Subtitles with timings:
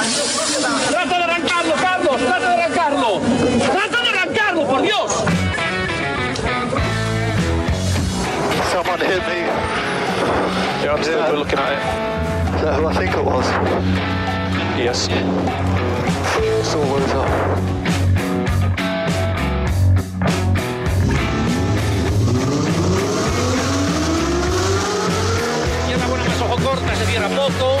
[0.00, 2.16] ¡Trata de arrancarlo, Carlos!
[2.16, 3.20] ¡Trata de arrancarlo!
[3.70, 5.12] ¡Trata de arrancarlo, por Dios!
[8.72, 9.44] Someone hit me.
[10.82, 11.80] Yeah, I'm still looking at it.
[12.56, 13.46] Is that who I think it was?
[14.78, 15.08] Yes.
[16.42, 17.50] It's all ojo
[26.64, 27.80] corta, se cierra poco.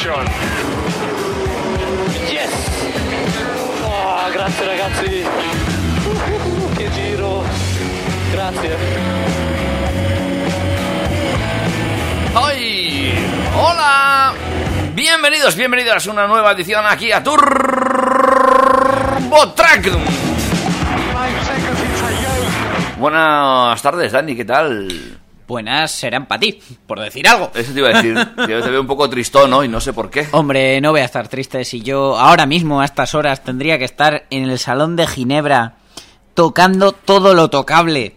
[0.00, 0.24] position.
[2.30, 2.52] Yes!
[3.84, 5.24] Oh, grazie ragazzi!
[6.06, 7.44] Uh, che giro!
[8.32, 8.76] Grazie!
[12.34, 13.12] ¡Hoy!
[13.54, 14.32] ¡Hola!
[14.94, 17.42] Bienvenidos, bienvenidos a una nueva edición aquí a Turbo
[19.54, 19.90] Track.
[22.98, 25.19] Buenas tardes, Dani, ¿qué tal?
[25.50, 27.50] Buenas serán para ti, por decir algo.
[27.56, 28.14] Eso te iba a decir.
[28.48, 30.28] Yo te veo un poco tristón hoy, no sé por qué.
[30.30, 33.84] Hombre, no voy a estar triste si yo ahora mismo a estas horas tendría que
[33.84, 35.74] estar en el salón de Ginebra
[36.34, 38.14] tocando todo lo tocable,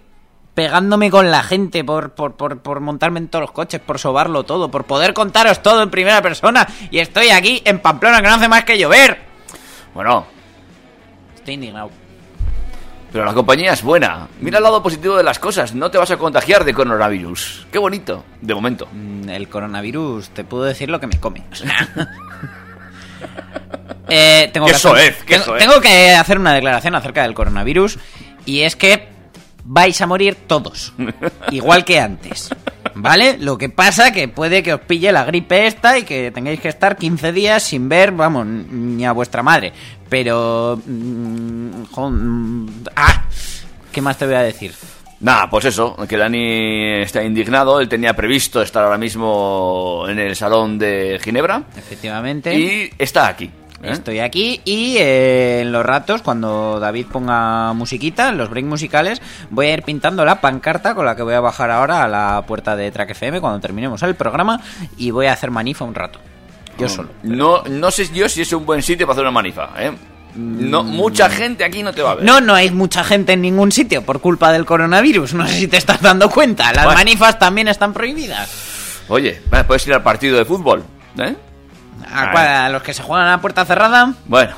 [0.54, 4.44] pegándome con la gente por, por, por, por montarme en todos los coches, por sobarlo
[4.44, 8.36] todo, por poder contaros todo en primera persona y estoy aquí en Pamplona que no
[8.36, 9.24] hace más que llover.
[9.96, 10.28] Bueno,
[11.44, 11.90] Estoy indignado.
[13.14, 14.28] Pero la compañía es buena.
[14.42, 15.76] Mira el lado positivo de las cosas.
[15.76, 17.68] No te vas a contagiar de coronavirus.
[17.72, 18.88] Qué bonito, de momento.
[18.92, 21.44] Mm, El coronavirus, te puedo decir lo que me come.
[24.10, 25.16] Eh, tengo, que hacer,
[25.58, 27.98] tengo que hacer una declaración acerca del coronavirus
[28.46, 29.08] y es que
[29.64, 30.94] vais a morir todos,
[31.52, 32.50] igual que antes.
[32.96, 33.38] ¿Vale?
[33.40, 36.70] Lo que pasa que puede que os pille la gripe esta y que tengáis que
[36.70, 39.74] estar 15 días sin ver, vamos, ni a vuestra madre.
[40.10, 40.80] Pero...
[40.86, 43.26] mm, jo- mm, ¡Ah!
[43.92, 44.74] ¿Qué más te voy a decir?
[45.20, 47.80] Nada, pues eso, que Dani está indignado.
[47.80, 51.64] Él tenía previsto estar ahora mismo en el salón de Ginebra.
[51.78, 52.54] Efectivamente.
[52.54, 53.50] Y está aquí.
[53.84, 53.92] ¿Eh?
[53.92, 59.22] Estoy aquí y eh, en los ratos, cuando David ponga musiquita, en los breaks musicales,
[59.50, 62.44] voy a ir pintando la pancarta con la que voy a bajar ahora a la
[62.48, 64.60] puerta de Track FM cuando terminemos el programa
[64.98, 66.20] y voy a hacer manifa un rato.
[66.78, 67.10] Yo solo.
[67.22, 69.92] No, no sé yo si es un buen sitio para hacer una manifa, ¿eh?
[70.36, 72.24] No, mucha gente aquí no te va a ver.
[72.26, 75.36] No, no hay mucha gente en ningún sitio por culpa del coronavirus.
[75.36, 76.74] No sé si te estás dando cuenta.
[76.74, 76.98] Las Bueno.
[77.00, 78.50] manifas también están prohibidas.
[79.10, 80.84] Oye, puedes ir al partido de fútbol,
[81.20, 81.36] ¿eh?
[82.12, 82.48] ¿A, cuál?
[82.48, 84.14] ¿A los que se juegan a puerta cerrada?
[84.26, 84.56] Bueno.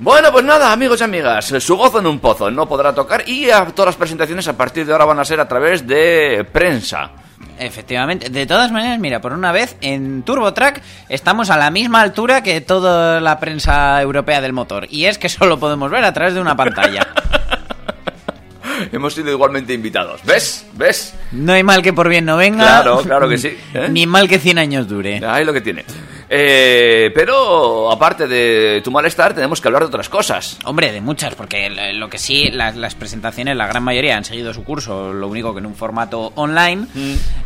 [0.00, 3.48] Bueno, pues nada, amigos y amigas, su gozo en un pozo no podrá tocar y
[3.50, 7.12] a todas las presentaciones a partir de ahora van a ser a través de prensa.
[7.58, 8.28] Efectivamente.
[8.28, 12.60] De todas maneras, mira, por una vez en TurboTrack estamos a la misma altura que
[12.60, 14.86] toda la prensa europea del motor.
[14.90, 17.06] Y es que solo podemos ver a través de una pantalla.
[18.92, 20.20] Hemos sido igualmente invitados.
[20.24, 20.66] ¿Ves?
[20.74, 21.14] ¿Ves?
[21.32, 22.64] No hay mal que por bien no venga.
[22.64, 23.88] Claro, claro que sí, ¿eh?
[23.88, 25.24] Ni mal que 100 años dure.
[25.24, 25.84] Ahí lo que tiene.
[26.28, 30.58] Eh, pero aparte de tu malestar, tenemos que hablar de otras cosas.
[30.64, 34.52] Hombre, de muchas, porque lo que sí, las, las presentaciones, la gran mayoría han seguido
[34.54, 36.86] su curso, lo único que en un formato online,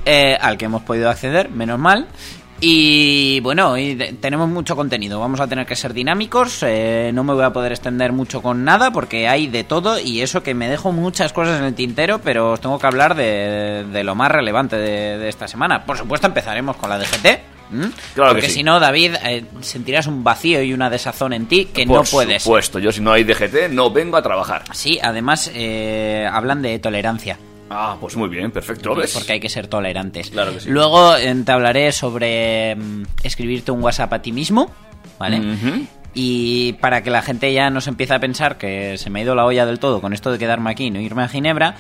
[0.04, 2.06] eh, al que hemos podido acceder, menos mal.
[2.60, 7.22] Y bueno, y de- tenemos mucho contenido, vamos a tener que ser dinámicos, eh, no
[7.22, 10.54] me voy a poder extender mucho con nada porque hay de todo y eso que
[10.54, 14.16] me dejo muchas cosas en el tintero, pero os tengo que hablar de, de lo
[14.16, 15.84] más relevante de, de esta semana.
[15.84, 17.26] Por supuesto empezaremos con la DGT.
[17.70, 17.90] ¿M?
[18.14, 18.54] Claro que porque sí.
[18.54, 22.04] si no, David, eh, sentirás un vacío y una desazón en ti que Por no
[22.04, 22.42] puedes.
[22.42, 24.64] supuesto, yo si no hay DGT no vengo a trabajar.
[24.72, 27.38] Sí, además eh, hablan de tolerancia.
[27.70, 29.12] Ah, pues muy bien, perfecto, ¿ves?
[29.12, 30.30] Porque hay que ser tolerantes.
[30.30, 30.70] Claro que sí.
[30.70, 34.70] Luego eh, te hablaré sobre mm, escribirte un WhatsApp a ti mismo,
[35.18, 35.40] ¿vale?
[36.14, 39.22] Y para que la gente ya no se empiece a pensar que se me ha
[39.22, 41.76] ido la olla del todo con esto de quedarme aquí y no irme a Ginebra,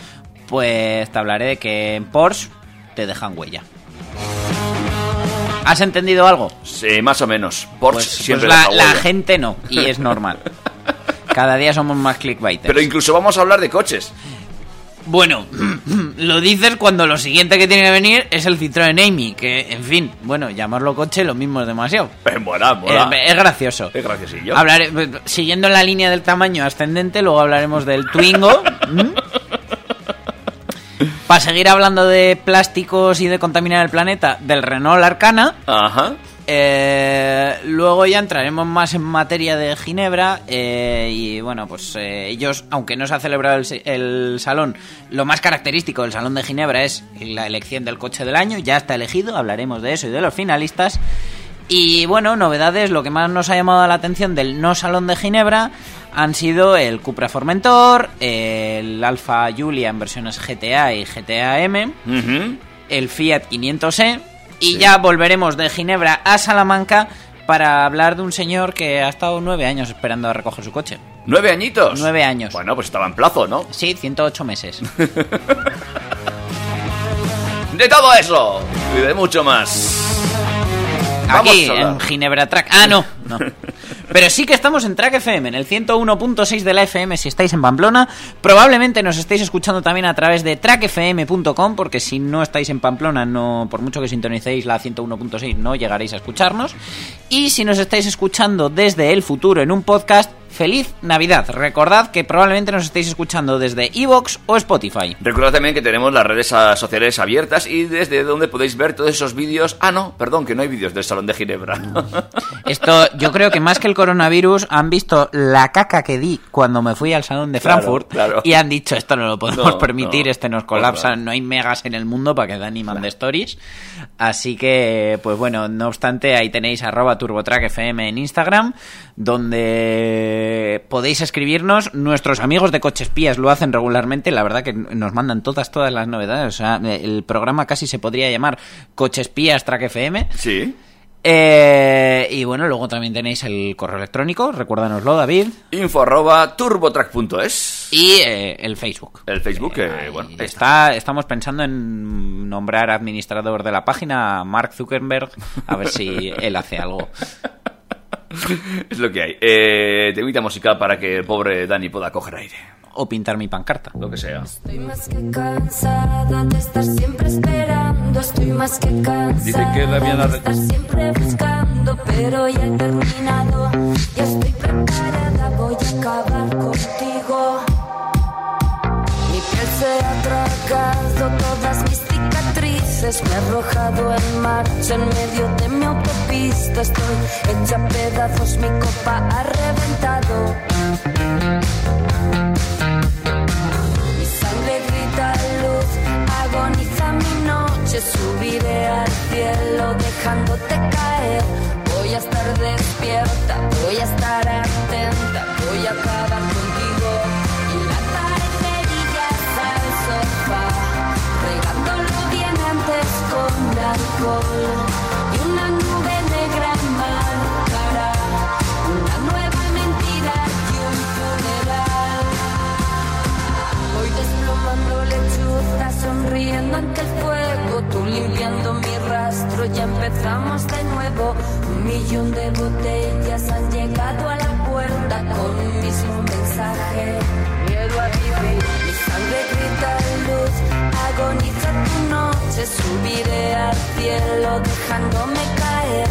[0.46, 2.48] pues te hablaré de que en Porsche
[2.94, 3.62] te dejan huella.
[5.68, 6.50] ¿Has entendido algo?
[6.62, 7.68] Sí, más o menos.
[7.78, 10.38] Porsche Pues, siempre pues la, la gente no, y es normal.
[11.34, 12.66] Cada día somos más clickbaiters.
[12.66, 14.10] Pero incluso vamos a hablar de coches.
[15.04, 15.46] Bueno,
[16.16, 19.84] lo dices cuando lo siguiente que tiene que venir es el Citroën Amy, que, en
[19.84, 22.08] fin, bueno, llamarlo coche lo mismo es demasiado.
[22.24, 23.10] Eh, mola, mola.
[23.12, 23.90] Eh, es gracioso.
[23.92, 24.56] Es graciosillo.
[24.56, 24.90] Hablaré,
[25.26, 28.62] siguiendo la línea del tamaño ascendente, luego hablaremos del Twingo.
[31.28, 35.56] Para seguir hablando de plásticos y de contaminar el planeta, del Renault Arcana.
[35.66, 36.14] Ajá.
[36.46, 42.64] Eh, luego ya entraremos más en materia de Ginebra eh, y bueno, pues eh, ellos,
[42.70, 44.74] aunque no se ha celebrado el, el salón,
[45.10, 48.78] lo más característico del salón de Ginebra es la elección del coche del año, ya
[48.78, 50.98] está elegido, hablaremos de eso y de los finalistas.
[51.68, 55.16] Y bueno, novedades, lo que más nos ha llamado la atención del no salón de
[55.16, 55.72] Ginebra
[56.14, 61.92] han sido el Cupra Formentor, el Alfa Giulia en versiones GTA y GTA M,
[62.88, 64.20] el Fiat 500e
[64.60, 67.08] y ya volveremos de Ginebra a Salamanca
[67.46, 70.98] para hablar de un señor que ha estado nueve años esperando a recoger su coche.
[71.26, 71.98] ¿Nueve añitos?
[72.00, 72.52] Nueve años.
[72.52, 73.66] Bueno, pues estaba en plazo, ¿no?
[73.70, 74.82] Sí, 108 meses.
[77.76, 78.60] De todo eso
[78.96, 80.18] y de mucho más.
[81.28, 82.68] Aquí, en Ginebra Track.
[82.72, 83.38] Ah, no, no.
[84.10, 87.52] Pero sí que estamos en Track FM, en el 101.6 de la FM si estáis
[87.52, 88.08] en Pamplona.
[88.40, 93.26] Probablemente nos estáis escuchando también a través de trackfm.com, porque si no estáis en Pamplona,
[93.26, 96.74] no por mucho que sintonicéis la 101.6, no llegaréis a escucharnos.
[97.28, 101.48] Y si nos estáis escuchando desde el futuro en un podcast, feliz Navidad.
[101.50, 105.16] Recordad que probablemente nos estáis escuchando desde Evox o Spotify.
[105.20, 109.34] Recordad también que tenemos las redes sociales abiertas y desde donde podéis ver todos esos
[109.34, 109.76] vídeos.
[109.80, 111.80] Ah, no, perdón, que no hay vídeos del Salón de Ginebra.
[112.66, 116.82] Esto, yo creo que más que el coronavirus, han visto la caca que di cuando
[116.82, 118.40] me fui al salón de Frankfurt claro.
[118.44, 121.24] y han dicho esto no lo podemos No, permitir, no, este nos colapsa, no.
[121.24, 123.58] no hay megas en el mundo para que Dani mande stories.
[124.18, 128.74] Así que, pues bueno, no obstante, ahí tenéis arroba turbotrackfm en Instagram,
[129.16, 130.37] donde
[130.88, 131.94] podéis escribirnos.
[131.94, 136.08] Nuestros amigos de Cochespías lo hacen regularmente, la verdad que nos mandan todas, todas las
[136.08, 136.54] novedades.
[136.54, 138.58] O sea, el programa casi se podría llamar
[138.94, 140.28] Cochespías Track FM.
[140.34, 140.74] sí.
[141.24, 145.48] Eh, y bueno, luego también tenéis el correo electrónico, recuérdanoslo, David.
[145.72, 147.88] Info arroba turbotrack.es.
[147.90, 149.22] Y eh, el Facebook.
[149.26, 154.72] El Facebook, Ahí bueno, está, estamos pensando en nombrar administrador de la página a Mark
[154.74, 155.30] Zuckerberg,
[155.66, 157.08] a ver si él hace algo.
[158.90, 159.36] Es lo que hay.
[159.40, 162.54] Eh, temita musical para que el pobre Dani pueda coger aire.
[163.00, 163.92] O pintar mi pancarta.
[163.98, 164.42] Lo que sea.
[164.42, 168.20] Estoy más que cansada de estar siempre esperando.
[168.20, 173.70] Estoy más que cansada Dice que Damiana- de estar siempre buscando, pero ya he terminado.
[174.16, 177.60] Ya estoy preparada, voy a acabar contigo.
[179.30, 181.87] Mi piel se ha tragado todas
[183.08, 186.82] Me he arrojado en marcha en medio de mi autopista.
[186.82, 187.16] Estoy
[187.48, 190.54] hecha a pedazos, mi copa ha reventado.
[194.18, 195.32] Mi sangre grita
[195.62, 195.90] luz,
[196.42, 201.42] agoniza mi noche, subiré al cielo dejándote caer.
[201.96, 206.27] Voy a estar despierta, voy a estar atenta, voy a acabar
[237.66, 238.87] Miedo a vivir, mi
[239.18, 239.92] sangre grita
[240.26, 240.54] luz,
[241.08, 246.08] agoniza tu noche, subiré al cielo dejándome caer.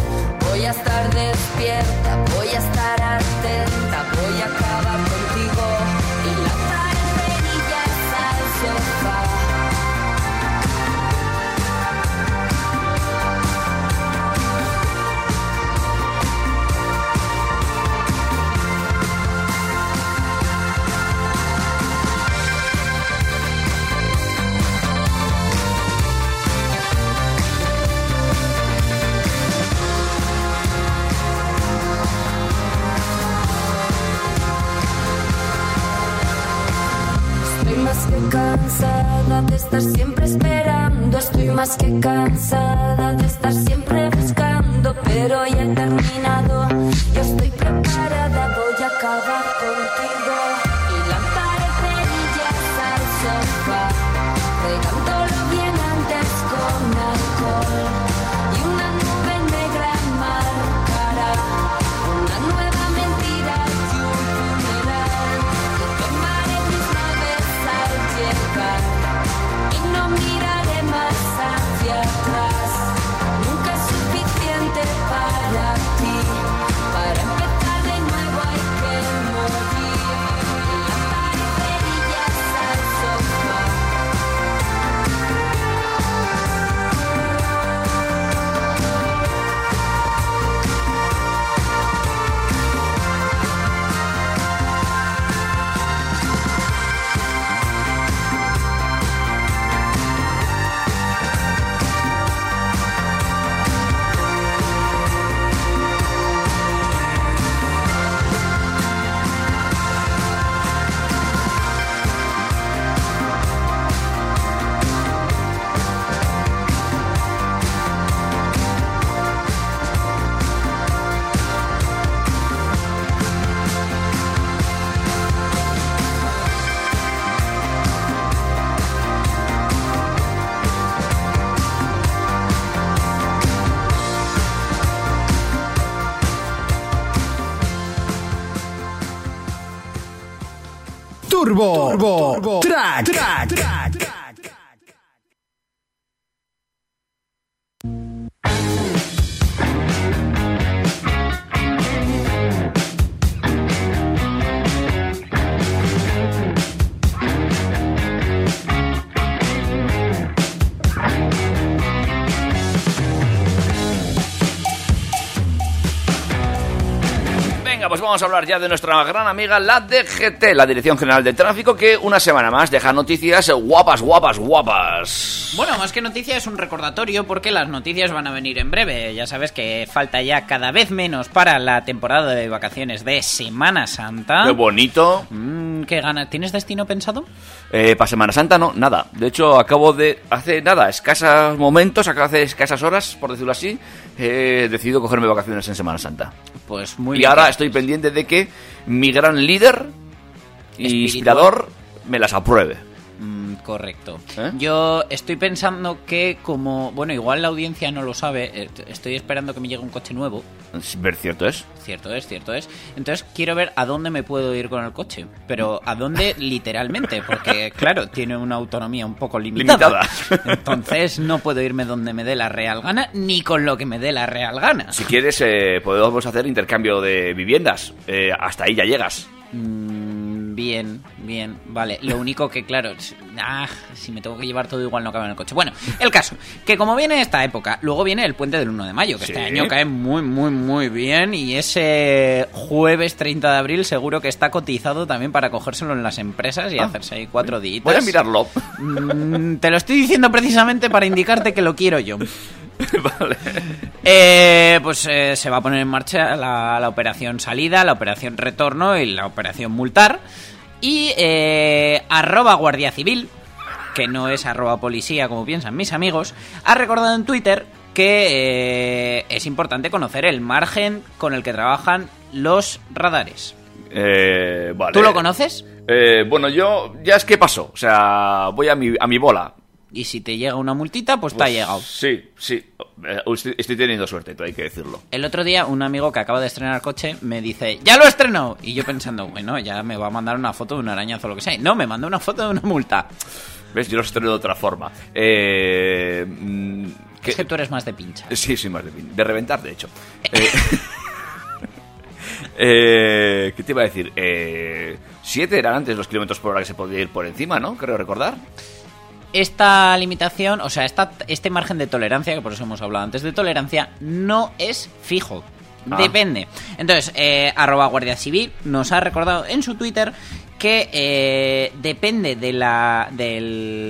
[0.48, 5.77] Voy a estar despierta, voy a estar atenta, voy a acabar contigo
[41.76, 44.94] que cansada de estar siempre buscando.
[45.04, 45.74] Pero ya he
[141.98, 143.77] Turbo, Turbo, Track, Track, Track.
[168.08, 171.76] Vamos a hablar ya de nuestra gran amiga, la DGT, la Dirección General de Tráfico,
[171.76, 175.52] que una semana más deja noticias guapas, guapas, guapas.
[175.56, 179.14] Bueno, más que noticia es un recordatorio porque las noticias van a venir en breve.
[179.14, 183.86] Ya sabes que falta ya cada vez menos para la temporada de vacaciones de Semana
[183.86, 184.44] Santa.
[184.46, 185.26] Qué bonito.
[185.28, 186.30] Mm, ¿Qué gana?
[186.30, 187.26] ¿Tienes destino pensado?
[187.70, 189.08] Eh, para Semana Santa no, nada.
[189.12, 193.78] De hecho, acabo de, hace nada, escasos momentos, hace escasas horas, por decirlo así,
[194.18, 196.32] he decidido cogerme vacaciones en Semana Santa.
[196.66, 197.30] Pues muy y bien.
[197.30, 198.48] ahora estoy pendiente de que
[198.86, 199.86] mi gran líder
[200.76, 201.68] y inspirador
[202.08, 202.87] me las apruebe.
[203.18, 204.18] Mm, correcto.
[204.36, 204.52] ¿Eh?
[204.58, 206.92] Yo estoy pensando que como...
[206.92, 208.50] Bueno, igual la audiencia no lo sabe.
[208.62, 210.44] eh, Estoy esperando que me llegue un coche nuevo.
[210.98, 211.64] Ver cierto es.
[211.82, 212.68] Cierto es, cierto es.
[212.96, 215.26] Entonces quiero ver a dónde me puedo ir con el coche.
[215.46, 220.02] Pero a dónde literalmente, porque claro, tiene una autonomía un poco limitada.
[220.30, 220.52] Limitada.
[220.54, 223.98] Entonces no puedo irme donde me dé la real gana, ni con lo que me
[223.98, 224.92] dé la real gana.
[224.92, 227.94] Si quieres, eh, podemos hacer intercambio de viviendas.
[228.06, 229.26] Eh, hasta ahí ya llegas.
[229.52, 230.17] Mm,
[230.58, 232.00] bien, bien, vale.
[232.02, 232.90] Lo único que, claro,
[233.40, 235.54] ah, si me tengo que llevar todo igual no cabe en el coche.
[235.54, 236.34] Bueno, el caso,
[236.66, 239.32] que como viene esta época, luego viene el puente del 1 de mayo, que Sí.
[239.32, 241.32] este año cae muy, muy, muy bien.
[241.32, 246.18] Y ese jueves 30 de abril seguro que está cotizado también para cogérselo en las
[246.18, 247.84] empresas y hacerse ahí cuatro días.
[247.84, 248.48] Voy a mirarlo.
[248.78, 252.18] Mm, te lo estoy diciendo precisamente para indicarte que lo quiero yo.
[253.18, 253.36] vale.
[254.04, 258.36] Eh, pues eh, se va a poner en marcha la, la operación salida, la operación
[258.36, 260.20] retorno y la operación multar.
[260.80, 263.28] Y eh, arroba guardia civil,
[263.94, 269.26] que no es arroba policía como piensan mis amigos, ha recordado en Twitter que eh,
[269.28, 273.56] es importante conocer el margen con el que trabajan los radares.
[273.90, 274.92] Eh, vale.
[274.92, 275.64] ¿Tú lo conoces?
[275.88, 277.70] Eh, bueno, yo ya es que pasó.
[277.72, 279.52] O sea, voy a mi, a mi bola.
[279.90, 281.80] Y si te llega una multita, pues te ha Pues, llegado.
[281.80, 282.62] Sí, sí.
[283.06, 283.22] Eh,
[283.56, 285.00] Estoy, teniendo suerte, hay que decirlo.
[285.10, 288.58] El otro día un amigo que acaba de estrenar coche me dice, ¡ya lo estrenó!
[288.62, 291.30] Y yo pensando, bueno, ya me va a mandar una foto de un arañazo o
[291.30, 291.54] lo que sea.
[291.54, 293.08] Y No, me mandó una foto de una multa.
[293.74, 293.88] ¿Ves?
[293.88, 294.92] Yo lo estreno de otra forma.
[295.14, 296.86] Eh, mm,
[297.22, 298.26] que- Es que tú eres más de pincha.
[298.36, 299.88] Sí, sí, más de, pin- de reventar, de hecho.
[300.32, 300.48] Eh,
[302.58, 304.12] eh, ¿Qué te iba a decir?
[304.16, 307.76] Eh, siete eran antes los kilómetros por hora que se podía ir por encima, ¿no?
[307.76, 308.34] Creo recordar.
[309.32, 313.22] Esta limitación, o sea, esta, este margen de tolerancia, que por eso hemos hablado antes
[313.22, 315.44] de tolerancia, no es fijo.
[315.90, 315.96] Ah.
[315.96, 316.48] Depende.
[316.78, 320.12] Entonces, eh, arroba Guardia Civil nos ha recordado en su Twitter
[320.58, 323.40] que eh, depende de la, de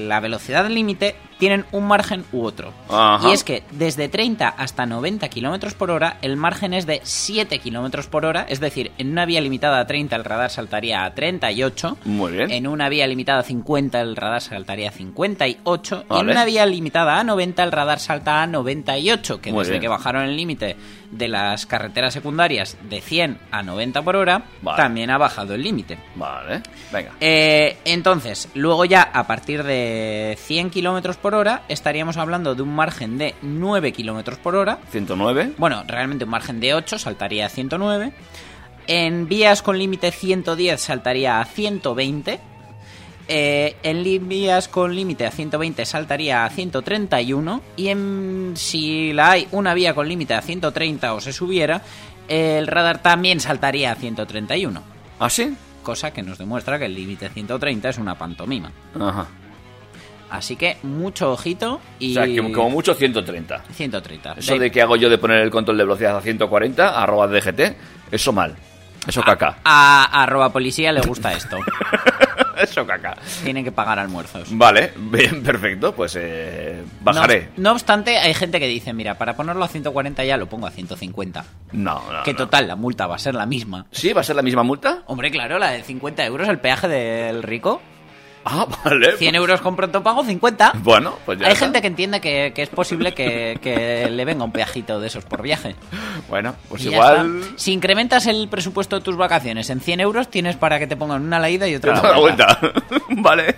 [0.06, 2.72] la velocidad límite, tienen un margen u otro.
[2.88, 3.28] Ajá.
[3.28, 7.58] Y es que desde 30 hasta 90 kilómetros por hora, el margen es de 7
[7.60, 8.44] kilómetros por hora.
[8.48, 11.98] Es decir, en una vía limitada a 30, el radar saltaría a 38.
[12.04, 12.50] Muy bien.
[12.50, 15.96] En una vía limitada a 50, el radar saltaría a 58.
[15.96, 16.32] Y en Vale.
[16.32, 19.40] una vía limitada a 90, el radar salta a 98.
[19.40, 19.82] Que Muy desde bien.
[19.82, 20.76] que bajaron el límite
[21.10, 24.76] de las carreteras secundarias de 100 a 90 por hora, Vale.
[24.76, 25.98] también ha bajado el límite.
[26.16, 26.62] Vale,
[26.92, 27.12] venga.
[27.20, 32.74] Eh, entonces, luego ya a partir de 100 kilómetros por hora, estaríamos hablando de un
[32.74, 34.78] margen de 9 kilómetros por hora.
[34.90, 35.52] 109.
[35.56, 38.12] Bueno, realmente un margen de 8 saltaría a 109.
[38.86, 42.40] En vías con límite 110 saltaría a 120.
[43.30, 47.62] Eh, en vías con límite a 120 saltaría a 131.
[47.76, 51.82] Y en si la hay una vía con límite a 130 o se subiera,
[52.26, 54.82] el radar también saltaría a 131.
[55.20, 55.54] ¿Ah, sí?
[55.82, 58.72] Cosa que nos demuestra que el límite 130 es una pantomima.
[58.98, 59.26] Ajá.
[60.30, 62.10] Así que mucho ojito y...
[62.10, 63.64] O sea, que como mucho 130.
[63.72, 64.32] 130.
[64.38, 67.26] Eso De- de que hago yo de poner el control de velocidad a 140, arroba
[67.28, 67.60] DGT,
[68.10, 68.54] eso mal.
[69.06, 69.58] Eso caca.
[69.64, 71.58] A arroba policía le gusta esto.
[72.62, 73.16] Eso caca.
[73.44, 74.48] Tienen que pagar almuerzos.
[74.56, 77.50] Vale, bien, perfecto, pues eh, bajaré.
[77.56, 80.66] No, no obstante, hay gente que dice, mira, para ponerlo a 140 ya lo pongo
[80.66, 81.44] a 150.
[81.72, 82.22] No, no.
[82.22, 82.38] que no.
[82.38, 83.86] total, la multa va a ser la misma.
[83.90, 84.12] ¿Sí?
[84.12, 85.02] ¿Va a ser la misma multa?
[85.06, 87.80] Hombre, claro, la de 50 euros, el peaje del rico.
[88.50, 89.16] Ah, vale.
[89.18, 90.72] 100 euros con pronto pago, 50.
[90.76, 91.66] Bueno, pues ya Hay está.
[91.66, 95.24] gente que entiende que, que es posible que, que le venga un peajito de esos
[95.24, 95.76] por viaje.
[96.28, 97.42] Bueno, pues Y igual...
[97.56, 101.22] Si incrementas el presupuesto de tus vacaciones en 100 euros, tienes para que te pongan
[101.22, 102.58] una a la ida y otra a la vuelta.
[102.60, 102.78] vuelta.
[103.10, 103.54] vale.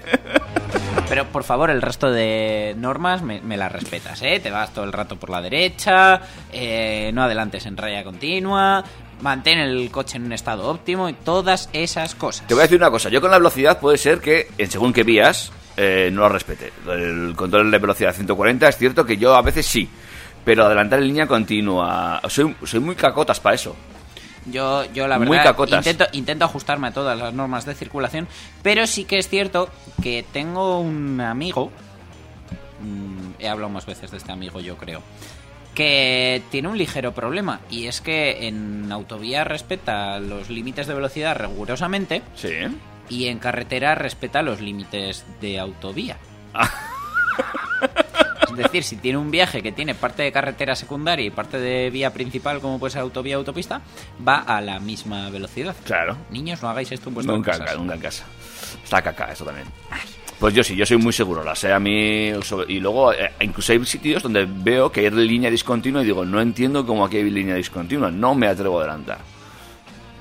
[1.09, 4.39] Pero por favor, el resto de normas me, me las respetas, ¿eh?
[4.41, 6.21] Te vas todo el rato por la derecha,
[6.53, 8.85] eh, no adelantes en raya continua,
[9.21, 12.47] mantén el coche en un estado óptimo y todas esas cosas.
[12.47, 14.93] Te voy a decir una cosa, yo con la velocidad puede ser que, en según
[14.93, 16.73] qué vías, eh, no lo respete.
[16.89, 19.89] El control de velocidad 140 es cierto que yo a veces sí,
[20.45, 22.21] pero adelantar en línea continua...
[22.29, 23.77] Soy, soy muy cacotas para eso.
[24.47, 28.27] Yo, yo la verdad intento, intento ajustarme a todas las normas de circulación,
[28.63, 29.69] pero sí que es cierto
[30.03, 31.71] que tengo un amigo,
[32.81, 35.03] mm, he hablado más veces de este amigo yo creo,
[35.75, 41.37] que tiene un ligero problema y es que en autovía respeta los límites de velocidad
[41.37, 42.51] rigurosamente Sí.
[43.09, 46.17] y en carretera respeta los límites de autovía.
[48.51, 51.89] Es decir, si tiene un viaje que tiene parte de carretera secundaria y parte de
[51.89, 53.81] vía principal, como puede ser autovía o autopista,
[54.27, 55.75] va a la misma velocidad.
[55.85, 56.17] Claro.
[56.31, 57.79] Niños, no hagáis esto en vuestras Nunca, casas.
[57.79, 58.25] nunca en casa.
[58.83, 59.69] Está caca eso también.
[60.41, 62.33] Pues yo sí, yo soy muy seguro, la sé a mí.
[62.43, 66.25] sobre- Y luego, eh, incluso hay sitios donde veo que hay línea discontinua y digo,
[66.25, 69.19] no entiendo cómo aquí hay línea discontinua, no me atrevo a adelantar.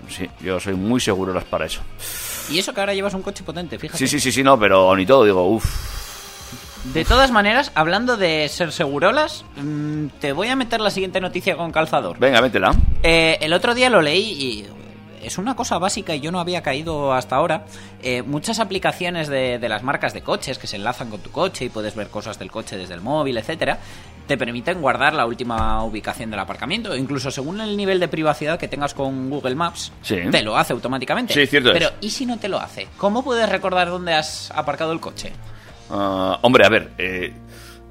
[0.09, 1.81] Sí, yo soy muy seguro las para eso.
[2.51, 3.97] Y eso que ahora llevas un coche potente, fíjate.
[3.97, 5.65] Sí, sí, sí, sí, no, pero ni todo, digo, uff.
[6.93, 11.55] De todas maneras, hablando de ser segurolas, mm, te voy a meter la siguiente noticia
[11.55, 12.17] con calzador.
[12.17, 12.71] Venga, métela.
[13.03, 14.65] Eh, el otro día lo leí y
[15.23, 17.65] es una cosa básica y yo no había caído hasta ahora.
[18.01, 21.65] Eh, muchas aplicaciones de, de las marcas de coches que se enlazan con tu coche
[21.65, 23.79] y puedes ver cosas del coche desde el móvil, etcétera,
[24.27, 26.95] te permiten guardar la última ubicación del aparcamiento.
[26.95, 30.17] Incluso según el nivel de privacidad que tengas con Google Maps, Sí.
[30.31, 31.33] te lo hace automáticamente.
[31.33, 31.73] Sí, cierto es.
[31.79, 32.87] Pero ¿y si no te lo hace?
[32.97, 35.31] ¿Cómo puedes recordar dónde has aparcado el coche?
[35.89, 37.33] Ah, hombre, a ver, eh,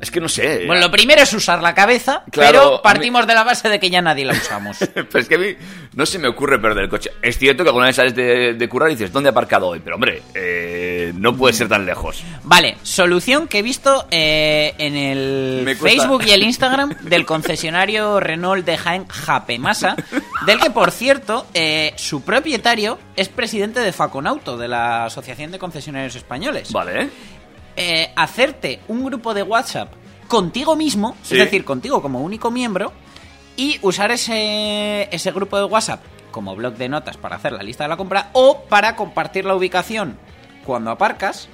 [0.01, 0.65] es que no sé.
[0.67, 3.81] Bueno, lo primero es usar la cabeza, Claro, pero mí- partimos de la base de
[3.81, 4.79] que ya nadie la usamos.
[4.95, 5.47] Pero es que a mí
[5.95, 7.11] no se me ocurre perder el coche.
[7.23, 9.81] Es cierto que alguna vez sales de, de currar y dices, ¿dónde he aparcado hoy?
[9.81, 12.23] Pero hombre, eh, no puede ser tan lejos.
[12.45, 15.77] Vale, solución que he visto eh, en el.
[15.81, 19.97] Facebook y el Instagram del concesionario Renault de Jaén Japemasa,
[20.47, 25.59] del que, por cierto, eh, su propietario es presidente de Faconauto, de la Asociación de
[25.59, 26.73] Concesionarios Españoles.
[26.73, 27.09] Vale,
[27.79, 28.13] ¿eh?
[28.17, 29.93] Hacerte un grupo de WhatsApp
[30.27, 31.35] contigo mismo, Sí.
[31.39, 32.93] es decir, contigo como único miembro,
[33.57, 37.85] y usar ese, ese grupo de WhatsApp como blog de notas para hacer la lista
[37.85, 40.19] de la compra o para compartir la ubicación
[40.65, 41.49] cuando aparcas.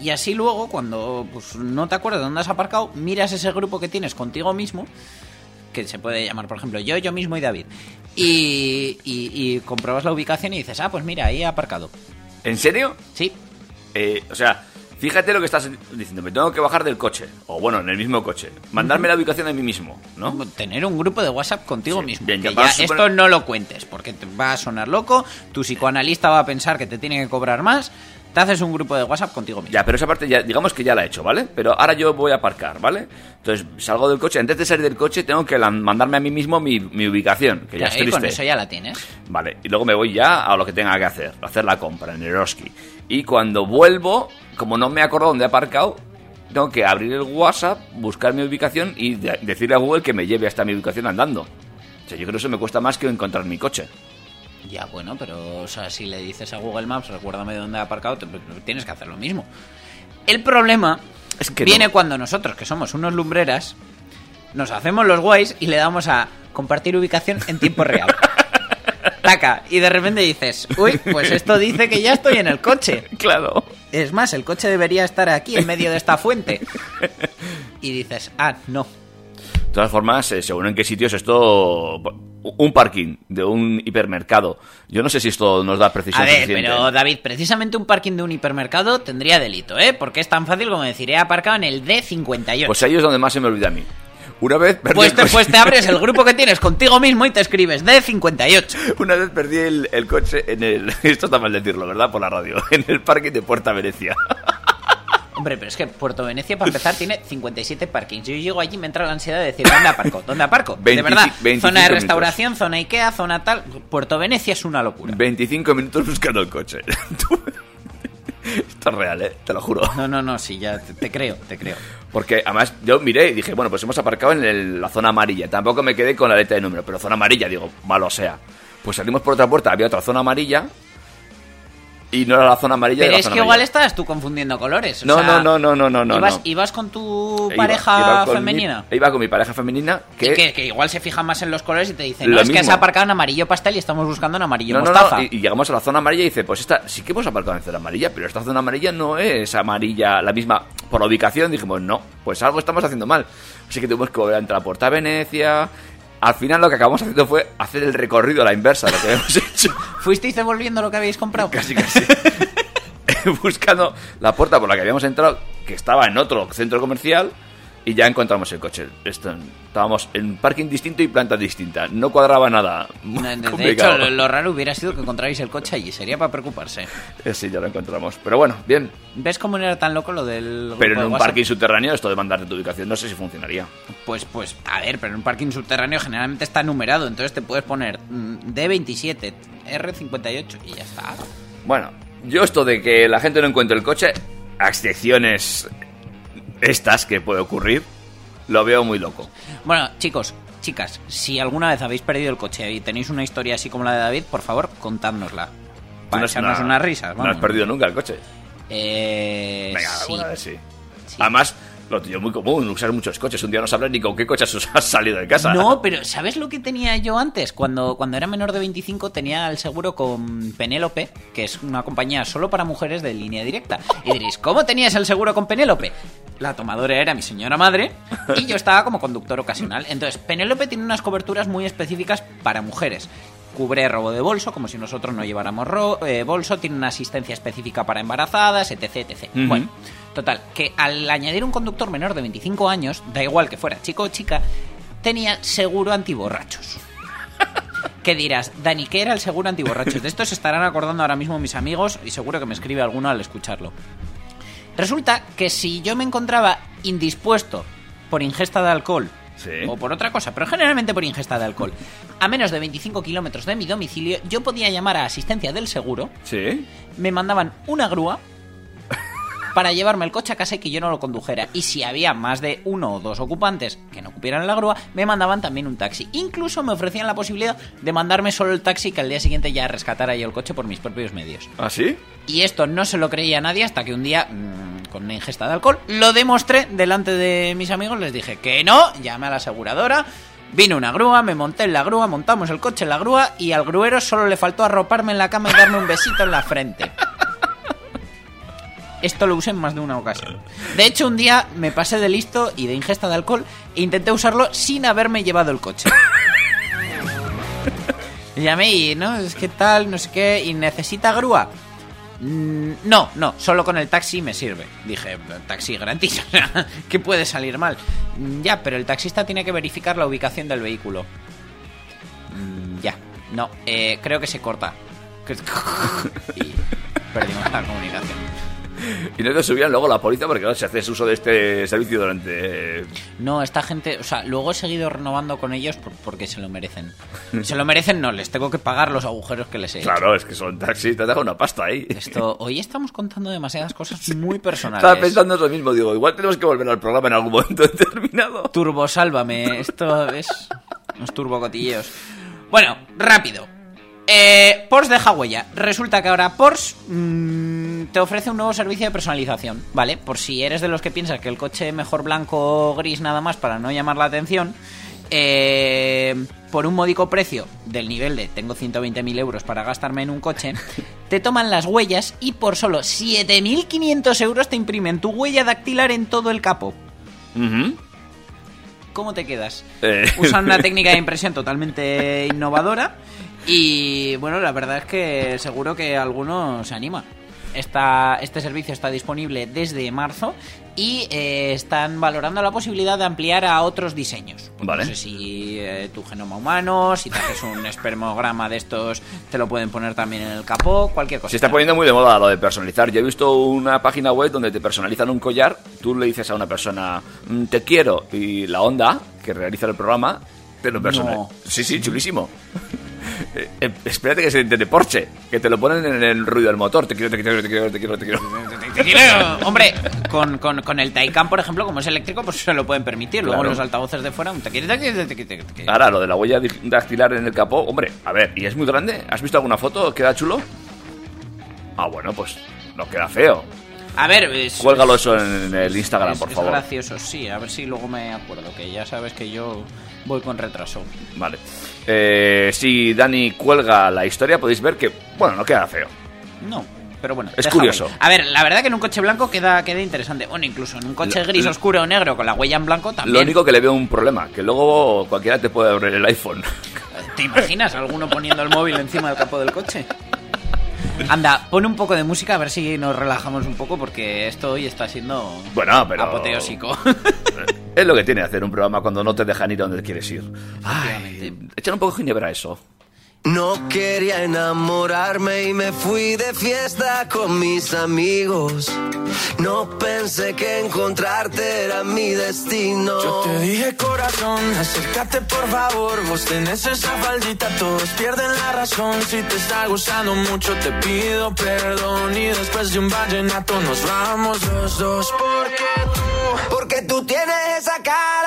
[0.00, 3.78] Y así luego, cuando pues, no te acuerdas de dónde has aparcado, miras ese grupo
[3.80, 4.86] que tienes contigo mismo,
[5.72, 7.66] que se puede llamar, por ejemplo, yo, yo mismo y David,
[8.14, 11.90] y, y, y compruebas la ubicación y dices, ah, pues mira, ahí he aparcado.
[12.44, 12.96] ¿En serio?
[13.14, 13.32] Sí,
[13.94, 14.64] Eh, o sea,
[14.98, 16.22] fíjate lo que estás diciendo.
[16.22, 17.26] Me tengo que bajar del coche.
[17.46, 18.50] O bueno, en el mismo coche.
[18.72, 20.34] Mandarme la ubicación a mí mismo, ¿no?
[20.56, 22.26] tener un grupo de WhatsApp contigo Sí, mismo.
[22.26, 25.62] bien, que ya suponer- esto no lo cuentes, porque te va a sonar loco, tu
[25.62, 27.92] psicoanalista va a pensar que te tiene que cobrar más,
[28.36, 29.72] te haces un grupo de WhatsApp contigo mismo.
[29.72, 31.48] Ya, pero esa parte ya, digamos que ya la he hecho, ¿vale?
[31.54, 33.08] Pero ahora yo voy a aparcar, ¿vale?
[33.38, 34.38] Entonces salgo del coche.
[34.38, 37.60] Antes de salir del coche tengo que la- mandarme a mí mismo mi, mi ubicación,
[37.70, 38.20] que ya, Ya, es y triste.
[38.20, 38.98] con eso ya la tienes.
[39.30, 42.14] Vale, y luego me voy ya a lo que tenga que hacer, hacer la compra
[42.14, 42.70] en Eroski.
[43.08, 45.96] Y cuando vuelvo, como no me acuerdo dónde he aparcado,
[46.52, 50.26] tengo que abrir el WhatsApp, buscar mi ubicación y de- decirle a Google que me
[50.26, 51.40] lleve hasta mi ubicación andando.
[51.40, 53.88] O sea, yo creo que eso me cuesta más que encontrar mi coche.
[54.70, 58.18] Ya, bueno, pero o sea, si le dices a Google Maps, recuérdame dónde he aparcado,
[58.64, 59.44] tienes que hacer lo mismo.
[60.26, 60.98] El problema
[61.38, 61.92] Es que viene no.
[61.92, 63.76] cuando nosotros, que somos unos lumbreras,
[64.54, 68.14] nos hacemos los guays y le damos a compartir ubicación en tiempo real.
[69.22, 73.04] Taca, y de repente dices, uy, pues esto dice que ya estoy en el coche.
[73.18, 73.64] Claro.
[73.92, 76.60] Es más, el coche debería estar aquí, en medio de esta fuente.
[77.80, 78.86] Y dices, ah, no.
[79.76, 82.02] De todas formas, eh, según en qué sitios esto...
[82.58, 84.58] Un parking de un hipermercado.
[84.88, 86.62] Yo no sé si esto nos da A precisión ver, suficiente.
[86.70, 89.92] pero David, precisamente un parking de un hipermercado tendría delito, ¿eh?
[89.92, 92.64] Porque es tan fácil como decir, he aparcado en el D58.
[92.66, 93.82] Pues ahí es donde más se me olvida a mí.
[94.40, 97.26] Una vez perdí Pues el coche- pues te abres el grupo que tienes contigo mismo
[97.26, 98.94] y te escribes D58.
[98.98, 100.88] Una vez perdí el, el coche en el...
[101.02, 102.10] Esto está mal decirlo, ¿verdad?
[102.10, 102.62] Por la radio.
[102.70, 104.16] En el parking de Puerta Venecia.
[105.36, 108.26] Hombre, pero es que Puerto Venecia, para empezar, tiene 57 parkings.
[108.26, 110.22] Yo llego allí y me entra la ansiedad de decir, ¿dónde aparco?
[110.26, 110.76] ¿Dónde aparco?
[110.76, 112.02] de 25 verdad, 25 zona de minutos.
[112.02, 113.62] restauración, zona Ikea, zona tal.
[113.90, 115.12] Puerto Venecia es una locura.
[115.14, 116.78] 25 minutos buscando el coche.
[118.68, 119.32] Esto es real, ¿eh?
[119.44, 119.82] Te lo juro.
[119.96, 121.76] No, no, no, sí, ya te, te creo, te creo.
[122.12, 125.50] Porque además yo miré y dije, bueno, pues hemos aparcado en el- la zona amarilla.
[125.50, 128.38] Tampoco me quedé con la letra de número, pero zona amarilla, digo, malo sea.
[128.82, 130.64] Pues salimos por otra puerta, había otra zona amarilla
[132.22, 134.04] y no era la zona amarilla de Pero la es zona que igual estás tú
[134.04, 135.02] confundiendo colores.
[135.02, 136.40] o No, sea, no, no, no, no, no, no, ¿ibas, no.
[136.44, 138.84] ibas con tu pareja iba con mi- femenina?
[138.90, 140.32] iba con mi pareja femenina que...
[140.34, 142.58] Que, que igual se fijan más en los colores y te dicen, no, es que
[142.58, 142.74] has mismo.
[142.76, 145.16] aparcado en amarillo pastel y estamos buscando en amarillo no, mostaza.
[145.18, 147.26] no, y, y llegamos a la zona amarilla y dice, pues esta sí que hemos
[147.26, 151.06] aparcado en zona amarilla, pero esta zona amarilla no es amarilla, la misma, por la
[151.06, 153.26] ubicación, dijimos, no, pues algo estamos haciendo mal.
[153.68, 155.68] Así que tuvimos que volver a entrar a Puerta Venecia,
[156.26, 158.98] Al final lo que acabamos haciendo fue hacer el recorrido a la inversa de lo
[158.98, 159.72] que habíamos hecho.
[160.00, 161.48] ¿Fuisteis devolviendo lo que habéis comprado?
[161.52, 162.00] Casi, casi.
[163.42, 167.30] Buscando la puerta por la que habíamos entrado, que estaba en otro centro comercial,
[167.88, 168.86] y ya encontramos el coche.
[169.04, 169.34] Esto,
[169.68, 171.86] estábamos en parking distinto y planta distinta.
[171.88, 172.88] No cuadraba nada.
[173.04, 173.94] Muy De- complicado.
[173.94, 175.92] hecho, lo, lo raro hubiera sido que encontráis el coche allí.
[175.92, 176.86] Sería para preocuparse.
[177.24, 178.18] Eh, Sí, ya lo encontramos.
[178.24, 178.90] Pero bueno, bien.
[179.14, 180.74] ¿Ves cómo no era tan loco lo del.
[180.78, 181.28] Pero en de un WhatsApp?
[181.28, 183.66] parking subterráneo, esto de mandarte tu ubicación, no sé si funcionaría.
[184.04, 187.06] Pues, pues, a ver, pero en un parking subterráneo generalmente está numerado.
[187.06, 189.32] Entonces te puedes poner mm, D27,
[189.70, 191.14] R58 y ya está.
[191.64, 191.90] Bueno,
[192.24, 194.12] yo esto de que la gente no encuentre el coche,
[194.58, 195.68] a excepciones
[196.60, 197.82] estas que puede ocurrir,
[198.48, 199.28] lo veo muy loco.
[199.64, 203.68] Bueno, chicos, chicas, si alguna vez habéis perdido el coche y tenéis una historia así
[203.70, 205.48] como la de David, por favor, contádnosla.
[206.10, 207.36] Para no echarnos no- unas risas, No vamos.
[207.36, 208.16] has perdido nunca el coche.
[208.70, 210.16] Eh, Venga, sí.
[210.24, 210.56] vez sí.
[211.06, 211.16] Sí.
[211.18, 211.54] Además,
[211.88, 213.42] lo tuyo muy común, usar muchos coches.
[213.44, 215.54] Un día no sabrás ni con qué coches has salido de casa.
[215.54, 217.52] No, pero ¿sabes lo que tenía yo antes?
[217.52, 222.24] Cuando, cuando era menor de 25 tenía el seguro con Penélope, que es una compañía
[222.24, 223.78] solo para mujeres de línea directa.
[224.04, 225.92] Y diréis, ¿cómo tenías el seguro con Penélope?
[226.38, 227.92] La tomadora era mi señora madre
[228.36, 229.86] y yo estaba como conductor ocasional.
[229.88, 233.08] Entonces, Penélope tiene unas coberturas muy específicas para mujeres.
[233.56, 237.32] Cubre robo de bolso, como si nosotros no lleváramos ro- eh, bolso, tiene una asistencia
[237.32, 238.96] específica para embarazadas, etc.
[239.08, 239.30] etc.
[239.34, 239.68] Bueno,
[240.14, 244.02] total, que al añadir un conductor menor de 25 años, da igual que fuera chico
[244.02, 244.42] o chica,
[245.02, 246.76] tenía seguro antiborrachos.
[248.02, 248.52] ¿Qué dirás?
[248.62, 250.02] Dani, ¿qué era el seguro antiborrachos?
[250.02, 253.08] De esto se estarán acordando ahora mismo mis amigos y seguro que me escribe alguno
[253.08, 253.72] al escucharlo.
[254.76, 257.64] Resulta que si yo me encontraba indispuesto
[258.10, 259.50] por ingesta de alcohol Sí.
[259.68, 261.72] o por otra cosa, pero generalmente por ingesta de alcohol,
[262.20, 266.08] a menos de 25 kilómetros de mi domicilio, yo podía llamar a asistencia del seguro,
[266.24, 266.66] Sí.
[266.96, 268.18] me mandaban una grúa
[269.56, 271.48] para llevarme el coche a casa y que yo no lo condujera.
[271.54, 275.06] Y si había más de uno o dos ocupantes que no cupieran la grúa, me
[275.06, 276.10] mandaban también un taxi.
[276.12, 279.66] Incluso me ofrecían la posibilidad de mandarme solo el taxi que al día siguiente ya
[279.66, 281.48] rescatara yo el coche por mis propios medios.
[281.56, 281.96] ¿Ah, sí?
[282.26, 285.46] Y esto no se lo creía nadie hasta que un día, mm, con una ingesta
[285.46, 287.98] de alcohol, lo demostré delante de mis amigos.
[287.98, 290.04] Les dije que no, llamé a la aseguradora.
[290.52, 293.52] Vino una grúa, me monté en la grúa, montamos el coche en la grúa y
[293.52, 296.42] al gruero solo le faltó arroparme en la cama y darme un besito en la
[296.42, 296.92] frente.
[299.02, 300.38] Esto lo usé en más de una ocasión.
[300.76, 304.10] De hecho, un día me pasé de listo y de ingesta de alcohol e intenté
[304.10, 305.90] usarlo sin haberme llevado el coche.
[308.36, 311.48] Llamé y, no, es que tal, no sé qué, y necesita grúa.
[312.20, 314.66] Mm, No, no, solo con el taxi me sirve.
[314.84, 316.22] Dije, taxi gratis,
[316.88, 317.76] ¿qué puede salir mal?
[318.18, 321.04] "Mm, Ya, pero el taxista tiene que verificar la ubicación del vehículo.
[322.34, 322.94] "Mm, Ya,
[323.32, 324.72] no, eh, creo que se corta.
[326.36, 326.54] Y
[327.12, 328.18] perdimos la comunicación.
[329.18, 332.00] Y no te subían luego la policía porque, claro, si haces uso de este servicio
[332.00, 332.84] durante...
[333.18, 336.48] No, esta gente, o sea, luego he seguido renovando con ellos por- porque se lo
[336.48, 336.92] merecen.
[337.42, 339.88] Se lo merecen, no, les tengo que pagar los agujeros que les he hecho.
[339.88, 341.86] Claro, es que son taxis, te dejan una pasta ahí.
[341.88, 344.82] Esto, hoy estamos contando demasiadas cosas muy personales.
[344.84, 348.42] Estaba pensando eso mismo, digo, igual tenemos que volver al programa en algún momento determinado.
[348.50, 349.60] Turbo, sálvame.
[349.60, 350.26] Esto es.
[350.96, 351.90] Unos turbocotilleos.
[352.50, 353.46] Bueno, rápido.
[354.06, 355.46] Eh, Porsche deja huella.
[355.54, 357.45] Resulta que ahora Porsche mm,
[357.92, 359.96] te ofrece un nuevo servicio de personalización, ¿vale?
[359.96, 363.20] Por si eres de los que piensas que el coche mejor blanco o gris nada
[363.20, 364.54] más para no llamar la atención.
[365.10, 366.14] eh,
[366.50, 370.54] por un módico precio del nivel de tengo 120.000 euros para gastarme en un coche,
[371.08, 376.06] te toman las huellas y por solo 7.500 euros te imprimen tu huella dactilar en
[376.06, 376.74] todo el capó.
[377.36, 377.76] Ujú.
[378.92, 379.64] ¿Cómo te quedas?
[379.82, 380.06] Eh.
[380.18, 382.96] Usan una técnica de impresión totalmente innovadora
[383.46, 387.04] y bueno, la verdad es que seguro que alguno se anima.
[387.56, 390.34] Esta, este servicio está disponible desde marzo
[390.76, 394.50] y eh, están valorando la posibilidad de ampliar a otros diseños.
[394.62, 394.84] Vale.
[394.84, 399.38] No sé si eh, tu genoma humano, si te haces un espermograma de estos, te
[399.38, 401.30] lo pueden poner también en el capó, cualquier cosa.
[401.30, 402.90] Se está poniendo muy de moda lo de personalizar.
[402.90, 405.58] Yo he visto una página web donde te personalizan un collar.
[405.80, 409.74] Tú le dices a una persona, "Mm, te quiero, y la onda que realiza el
[409.74, 410.20] programa
[410.60, 411.22] te lo personaliza.
[411.22, 411.28] No.
[411.46, 412.28] Sí, sí, chulísimo.
[413.34, 416.56] Eh, eh, espérate que se entiende Porsche, que te lo ponen en el ruido del
[416.56, 416.86] motor.
[416.86, 418.20] Te quiero, te quiero, te quiero, te quiero, te quiero.
[418.74, 419.74] Te quiero- Hombre,
[420.10, 423.22] con, con, con el Taycan, por ejemplo, como es eléctrico, pues se lo pueden permitir.
[423.24, 423.50] Luego Claro.
[423.50, 425.72] los altavoces de fuera, un te quiero, te quiero, te quiero, te quiero.
[425.72, 428.66] Ahora, lo de la huella dactilar en el capó, hombre, a ver, ¿y es muy
[428.66, 429.02] grande?
[429.08, 429.94] ¿Has visto alguna foto?
[429.94, 430.40] ¿Queda chulo?
[431.76, 432.36] Ah, bueno, pues
[432.76, 433.44] no queda feo.
[433.98, 436.50] A ver, es, Cuélgalo eso en el Instagram, es- por es favor.
[436.50, 437.28] gracioso, sí.
[437.28, 439.64] A ver si luego me acuerdo, que ya sabes que yo
[440.04, 440.82] voy con retraso.
[441.16, 441.38] Vale.
[441.86, 445.86] Eh, si Dani cuelga la historia, podéis ver que, bueno, no queda feo.
[446.48, 446.64] No.
[447.00, 447.30] pero bueno.
[447.36, 447.86] Es curioso.
[447.86, 447.92] ahí.
[448.00, 450.26] A ver, la verdad que en un coche blanco queda, queda interesante.
[450.26, 452.66] Bueno, incluso en un coche Lo- gris lo- oscuro o negro con la huella en
[452.66, 453.14] blanco también.
[453.14, 456.42] Lo único que le veo un problema, que luego cualquiera te puede abrir el iPhone.
[457.14, 459.86] ¿Te imaginas alguno poniendo el móvil encima del capó del coche?
[461.08, 464.52] Anda, pon un poco de música a ver si nos relajamos un poco porque esto
[464.52, 466.02] hoy está siendo Bueno, pero...
[466.04, 466.76] apoteósico.
[467.74, 470.10] Es lo que tiene hacer un programa cuando no te dejan ir a donde quieres
[470.10, 470.24] ir.
[470.64, 472.58] Ay, échale un poco de ginebra a eso.
[473.24, 478.70] No quería enamorarme y me fui de fiesta con mis amigos.
[479.38, 483.02] No pensé que encontrarte era mi destino.
[483.02, 488.94] Yo te dije corazón, acércate por favor, vos tenés esa faldita, todos pierden la razón.
[489.02, 494.38] Si te está gustando mucho te pido perdón y después de un vallenato nos vamos
[494.52, 495.12] los dos.
[495.18, 496.15] Porque tú,
[496.50, 498.25] Porque tú tienes esa cara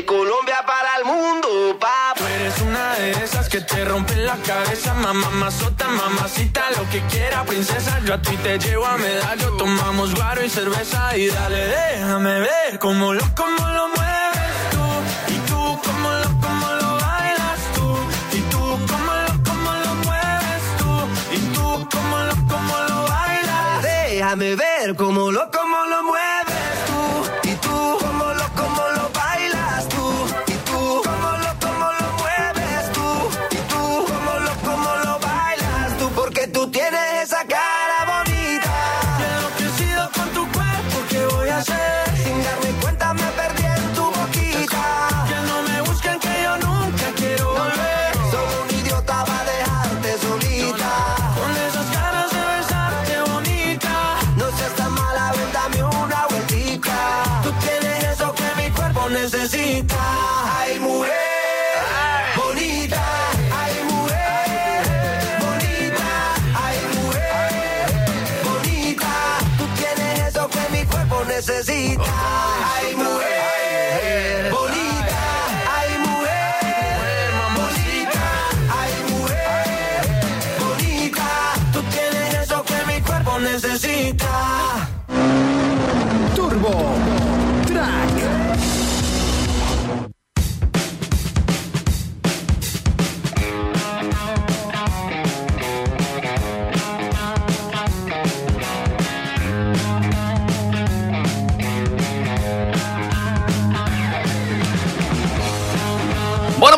[0.00, 2.14] De Colombia para el mundo, papá.
[2.16, 7.02] Tú eres una de esas que te rompen la cabeza, mamá, mazota, mamacita, lo que
[7.02, 8.00] quiera, princesa.
[8.06, 12.78] Yo a ti te llevo a medallo, tomamos guaro y cerveza y dale, déjame ver
[12.78, 15.34] cómo lo, cómo lo mueves tú.
[15.34, 17.96] Y tú, cómo lo, cómo lo bailas tú.
[18.32, 20.90] Y tú, cómo lo, cómo lo mueves tú.
[21.36, 23.82] Y tú, cómo lo, cómo lo bailas.
[23.82, 25.99] Déjame ver cómo lo, cómo lo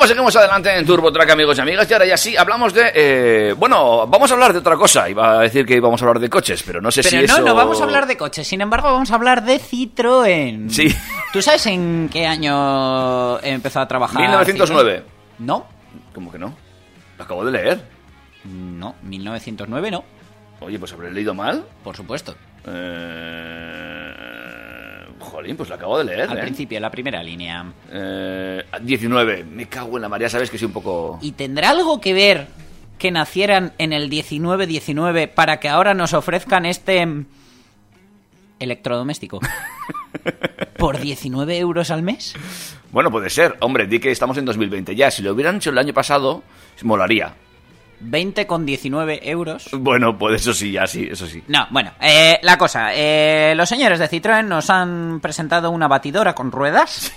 [0.03, 1.89] Bueno, pues seguimos adelante en Turbo Track, amigos y amigas.
[1.89, 2.91] Y ahora ya sí, hablamos de...
[2.93, 5.09] eh, bueno, vamos a hablar de otra cosa.
[5.09, 7.23] Iba a decir que íbamos a hablar de coches, pero no sé Pero si no,
[7.23, 7.41] eso...
[7.43, 8.45] no vamos a hablar de coches.
[8.49, 10.69] Sin embargo, vamos a hablar de Citroën.
[10.71, 10.93] Sí.
[11.33, 14.21] ¿Tú sabes en qué año empezó a trabajar?
[14.23, 15.05] 1909.
[15.05, 15.05] Citroën?
[15.39, 15.67] No,
[16.13, 16.53] ¿Cómo que no?
[17.19, 17.85] Lo acabo de leer.
[18.45, 20.05] no, 1909 no,
[20.59, 21.65] Oye, pues habré leído mal.
[21.85, 22.35] por supuesto.
[22.67, 24.42] Eh...
[25.33, 26.43] Jolín, pues lo acabo de leer, Al ¿eh?
[26.43, 27.65] principio, la primera línea.
[27.91, 29.45] Eh, 19.
[29.45, 31.19] Me cago en la María, sabes que soy un poco...
[31.23, 32.49] ¿Y tendrá algo que ver
[32.99, 37.07] que nacieran en el 1919 para que ahora nos ofrezcan este
[38.59, 39.41] electrodoméstico?
[40.77, 42.35] ¿Por 19 euros al mes?
[42.91, 43.57] Bueno, puede ser.
[43.61, 45.11] Hombre, di que estamos en 2020 ya.
[45.11, 46.43] Si lo hubieran hecho el año pasado,
[46.83, 47.35] molaría.
[48.03, 49.69] 20 con 19 euros.
[49.73, 51.43] Bueno, pues eso sí, ya sí, eso sí.
[51.49, 56.35] No, bueno, eh, la cosa, eh, los señores de Citroën nos han presentado una batidora
[56.35, 57.13] con ruedas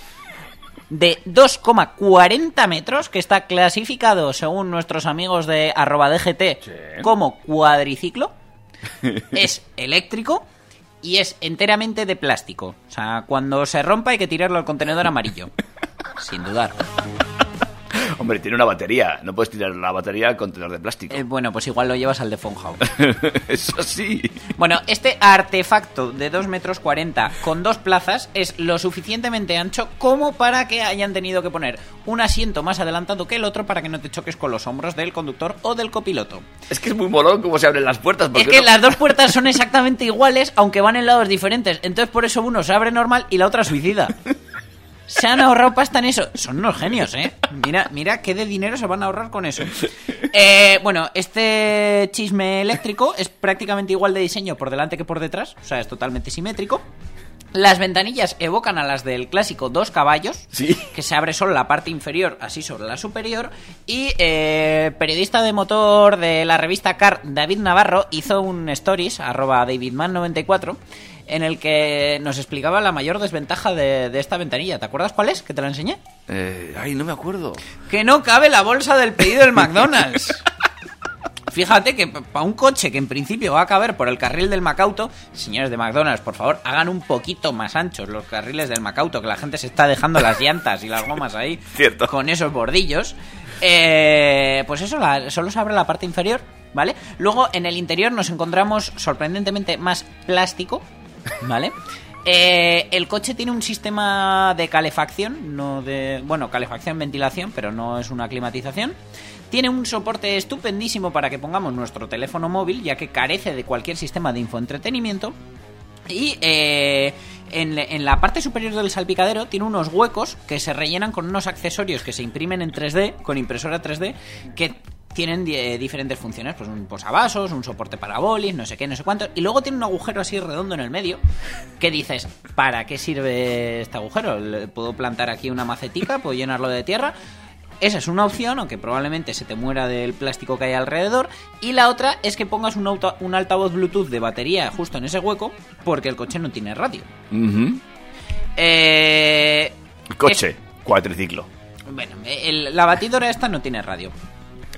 [0.88, 6.70] de 2,40 metros que está clasificado, según nuestros amigos de arroba DGT, Sí.
[7.02, 8.32] como cuadriciclo.
[9.32, 10.44] es eléctrico
[11.02, 12.74] y es enteramente de plástico.
[12.88, 15.50] O sea, cuando se rompa hay que tirarlo al contenedor amarillo.
[16.20, 16.70] Sin dudar.
[18.18, 19.20] Hombre, tiene una batería.
[19.22, 21.14] No puedes tirar la batería al contenedor de plástico.
[21.14, 22.78] Eh, bueno, pues igual lo llevas al de Funhouse.
[23.48, 24.22] eso sí.
[24.56, 30.32] Bueno, este artefacto de 2 metros 40 con dos plazas es lo suficientemente ancho como
[30.32, 33.88] para que hayan tenido que poner un asiento más adelantado que el otro para que
[33.88, 36.40] no te choques con los hombros del conductor o del copiloto.
[36.70, 38.30] Es que es muy molón cómo se abren las puertas.
[38.34, 41.80] Es que no- las dos puertas son exactamente iguales, aunque van en lados diferentes.
[41.82, 44.08] Entonces por eso uno se abre normal y la otra suicida.
[45.06, 46.28] Se han ahorrado pasta en eso.
[46.34, 47.32] Son unos genios, ¿eh?
[47.64, 49.62] Mira, mira qué de dinero se van a ahorrar con eso.
[50.32, 55.56] Eh, bueno, este chisme eléctrico es prácticamente igual de diseño por delante que por detrás.
[55.62, 56.82] O sea, es totalmente simétrico.
[57.52, 60.76] Las ventanillas evocan a las del clásico dos caballos, Sí.
[60.94, 63.50] que se abre solo la parte inferior, así sobre la superior.
[63.86, 69.66] Y eh, periodista de motor de la revista Car, David Navarro, hizo un stories, arroba
[69.66, 70.76] davidman94,
[71.28, 74.78] en el que nos explicaba la mayor desventaja de, de esta ventanilla.
[74.78, 75.42] ¿Te acuerdas cuál es?
[75.42, 75.98] Que te la enseñé.
[76.28, 77.52] Eh, ay, no me acuerdo.
[77.90, 80.32] Que no cabe la bolsa del pedido del McDonald's.
[81.52, 84.60] Fíjate que para un coche que en principio va a caber por el carril del
[84.60, 89.20] Macauto, señores de McDonald's, por favor, hagan un poquito más anchos los carriles del Macauto,
[89.22, 92.08] que la gente se está dejando las llantas y las gomas ahí Cierto.
[92.08, 93.14] con esos bordillos.
[93.60, 96.40] Eh, pues eso, la- solo se abre la parte inferior,
[96.74, 96.94] ¿vale?
[97.18, 100.82] Luego en el interior nos encontramos sorprendentemente más plástico,
[101.42, 101.72] ¿vale?
[102.28, 106.20] Eh, el coche tiene un sistema de calefacción, no de.
[106.24, 108.94] Bueno, calefacción, ventilación, pero no es una climatización.
[109.50, 113.96] Tiene un soporte estupendísimo para que pongamos nuestro teléfono móvil, ya que carece de cualquier
[113.96, 115.32] sistema de infoentretenimiento.
[116.08, 117.12] Y eh,
[117.50, 122.02] en, la parte superior del salpicadero tiene unos huecos que se rellenan con unos accesorios
[122.02, 124.14] que se imprimen en 3D, con impresora 3D,
[124.54, 124.74] que
[125.14, 128.94] tienen eh, diferentes funciones, pues un posavasos, un soporte para bolis, no sé qué, no
[128.94, 131.18] sé cuánto, y luego tiene un agujero así redondo en el medio,
[131.80, 134.38] que dices, ¿para qué sirve este agujero?
[134.38, 136.18] ¿Le ¿Puedo plantar aquí una macetica?
[136.18, 137.14] ¿Puedo llenarlo de tierra?
[137.80, 141.28] Esa es una opción, aunque probablemente se te muera del plástico que hay alrededor.
[141.60, 145.04] Y la otra es que pongas un, auto- un altavoz Bluetooth de batería justo en
[145.04, 145.52] ese hueco,
[145.84, 147.02] porque el coche no tiene radio.
[148.56, 149.72] Eh,
[150.16, 151.46] Coche, cuatriciclo.
[151.90, 154.10] bueno, el- la batidora esta no tiene radio.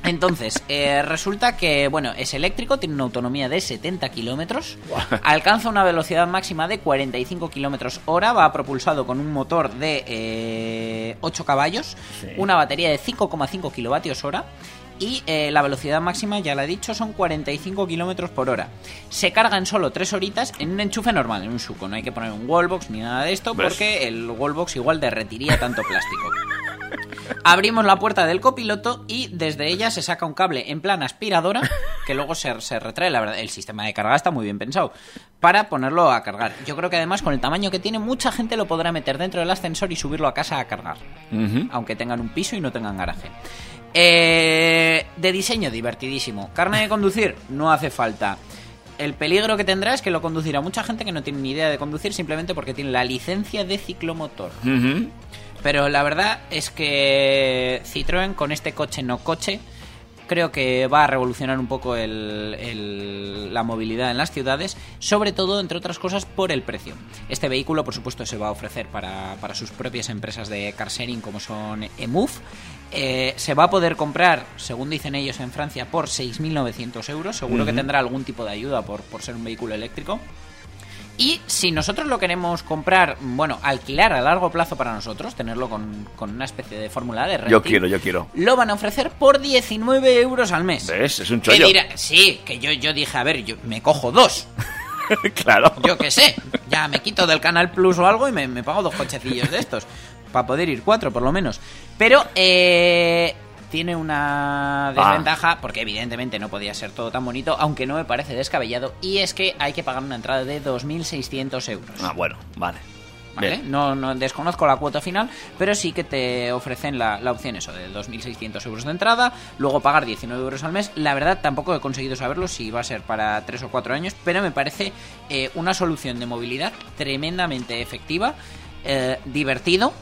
[0.05, 4.79] Entonces, eh, resulta que, bueno, es eléctrico, tiene una autonomía de 70 kilómetros,
[5.23, 11.17] alcanza una velocidad máxima de 45 kilómetros hora, va propulsado con un motor de eh,
[11.21, 12.29] 8 caballos, Sí.
[12.37, 14.45] una batería de 5,5 kilovatios hora
[15.01, 18.69] y eh, la velocidad máxima, ya la he dicho, son 45 kilómetros por hora.
[19.11, 22.03] Se carga en solo 3 horitas en un enchufe normal, en un suco, no hay
[22.03, 23.69] que poner un wallbox ni nada de esto ¿Ves?
[23.69, 26.31] porque el wallbox igual derretiría tanto plástico.
[27.45, 31.63] Abrimos la puerta del copiloto y desde ella se saca un cable en plan aspiradora
[32.07, 33.11] que luego se, se retrae.
[33.11, 34.93] La verdad, el sistema de carga está muy bien pensado
[35.41, 36.53] para ponerlo a cargar.
[36.67, 39.41] Yo creo que además con el tamaño que tiene, mucha gente lo podrá meter dentro
[39.41, 40.97] del ascensor y subirlo a casa a cargar.
[41.71, 43.31] Aunque tengan un piso y no tengan garaje.
[43.95, 46.51] Eh, de diseño, divertidísimo.
[46.55, 48.37] Carne de conducir, no hace falta.
[48.99, 51.71] El peligro que tendrá es que lo conducirá mucha gente que no tiene ni idea
[51.71, 54.51] de conducir simplemente porque tiene la licencia de ciclomotor.
[55.63, 59.61] Pero la verdad es que Citroën con este coche no coche
[60.29, 65.33] creo que va a revolucionar un poco el- el- la movilidad en las ciudades, sobre
[65.33, 66.95] todo, entre otras cosas, por el precio.
[67.31, 70.89] Este vehículo, por supuesto, se va a ofrecer para, para sus propias empresas de car
[70.91, 72.33] sharing como son Emove.
[72.93, 77.37] Eh, se va a poder comprar, según dicen ellos en Francia, por 6.900 euros.
[77.37, 80.21] Seguro que tendrá algún tipo de ayuda por, por ser un vehículo eléctrico.
[81.19, 86.09] Y si nosotros lo queremos comprar, bueno, alquilar a largo plazo para nosotros, tenerlo con,
[86.17, 88.29] con una especie de fórmula de renting, Yo quiero, yo quiero.
[88.35, 90.87] lo van a ofrecer por 19 euros al mes.
[90.87, 91.19] ¿Ves?
[91.19, 91.67] Es un Que chollo.
[91.67, 94.47] dirá- sí, que yo, yo dije, a ver, yo me cojo dos,
[95.43, 95.73] claro.
[95.85, 96.37] yo qué sé,
[96.71, 99.59] ya me quito del Canal Plus o algo y me, me pago dos cochecillos de
[99.59, 99.87] estos,
[100.33, 101.59] para poder ir cuatro por lo menos.
[101.99, 103.35] Pero eh,
[103.71, 108.35] tiene una desventaja, porque evidentemente no podía ser todo tan bonito, aunque no me parece
[108.35, 112.03] descabellado, y es que hay que pagar una entrada de 2.600 euros.
[112.03, 112.79] Ah, bueno, vale.
[113.35, 113.59] ¿vale?
[113.65, 117.73] No, no desconozco la cuota final, pero sí que te ofrecen la, la opción eso
[117.73, 120.91] de 2.600 euros de entrada, luego pagar 19 euros al mes.
[120.97, 124.15] La verdad tampoco he conseguido saberlo si va a ser para 3 o 4 años,
[124.25, 124.93] pero me parece
[125.29, 128.35] eh, una solución de movilidad tremendamente efectiva,
[128.85, 129.93] eh, divertido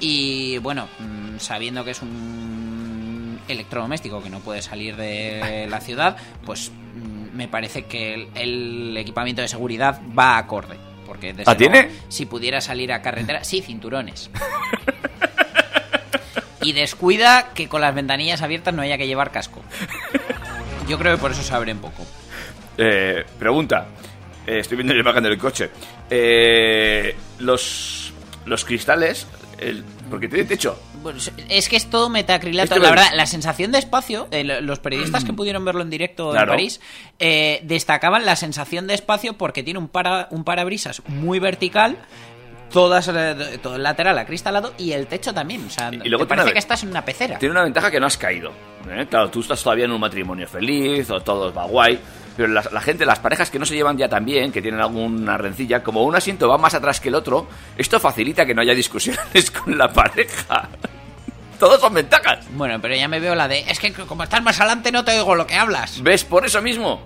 [0.00, 3.05] y bueno, mm, sabiendo que es un
[3.48, 8.96] electrodoméstico que no puede salir de la ciudad, pues mm, me parece que el, el
[8.96, 10.76] equipamiento de seguridad va acorde.
[11.06, 11.82] Porque desde ¿Ah, tiene?
[11.82, 14.28] luego, si pudiera salir a carretera, sí, cinturones.
[16.62, 19.62] y descuida que con las ventanillas abiertas no haya que llevar casco.
[20.88, 22.04] Yo creo que por eso se abren poco.
[22.76, 23.86] Eh, pregunta.
[24.46, 25.70] Eh, estoy viendo la imagen del coche.
[26.10, 28.12] Eh, los,
[28.44, 29.26] los cristales.
[29.58, 30.78] El, porque tiene techo.
[31.12, 32.76] Bueno, es que es todo metacrilato.
[32.78, 36.30] La verdad, la sensación de espacio, eh, lo- los periodistas que pudieron verlo en directo
[36.32, 36.52] Claro.
[36.52, 36.80] en París,
[37.18, 41.96] eh, destacaban la sensación de espacio porque tiene un, para, un parabrisas muy vertical,
[42.72, 45.64] todas, eh, todo el lateral acristalado y el techo también.
[45.66, 47.38] O sea, Y luego te parece que estás en una pecera.
[47.38, 48.52] Tiene una ventaja que no has caído.
[48.90, 49.06] ¿eh?
[49.08, 51.98] Claro, tú estás todavía en un matrimonio feliz o todo va guay.
[52.36, 54.80] Pero la, la gente, las parejas que no se llevan ya tan bien, que tienen
[54.80, 57.46] alguna rencilla, como un asiento va más atrás que el otro,
[57.78, 60.68] esto facilita que no haya discusiones con la pareja.
[61.58, 62.46] Todos son ventajas.
[62.50, 63.60] Bueno, pero ya me veo la de.
[63.60, 66.02] Es que como estás más adelante no te oigo lo que hablas.
[66.02, 66.22] ¿Ves?
[66.24, 67.00] Por eso mismo.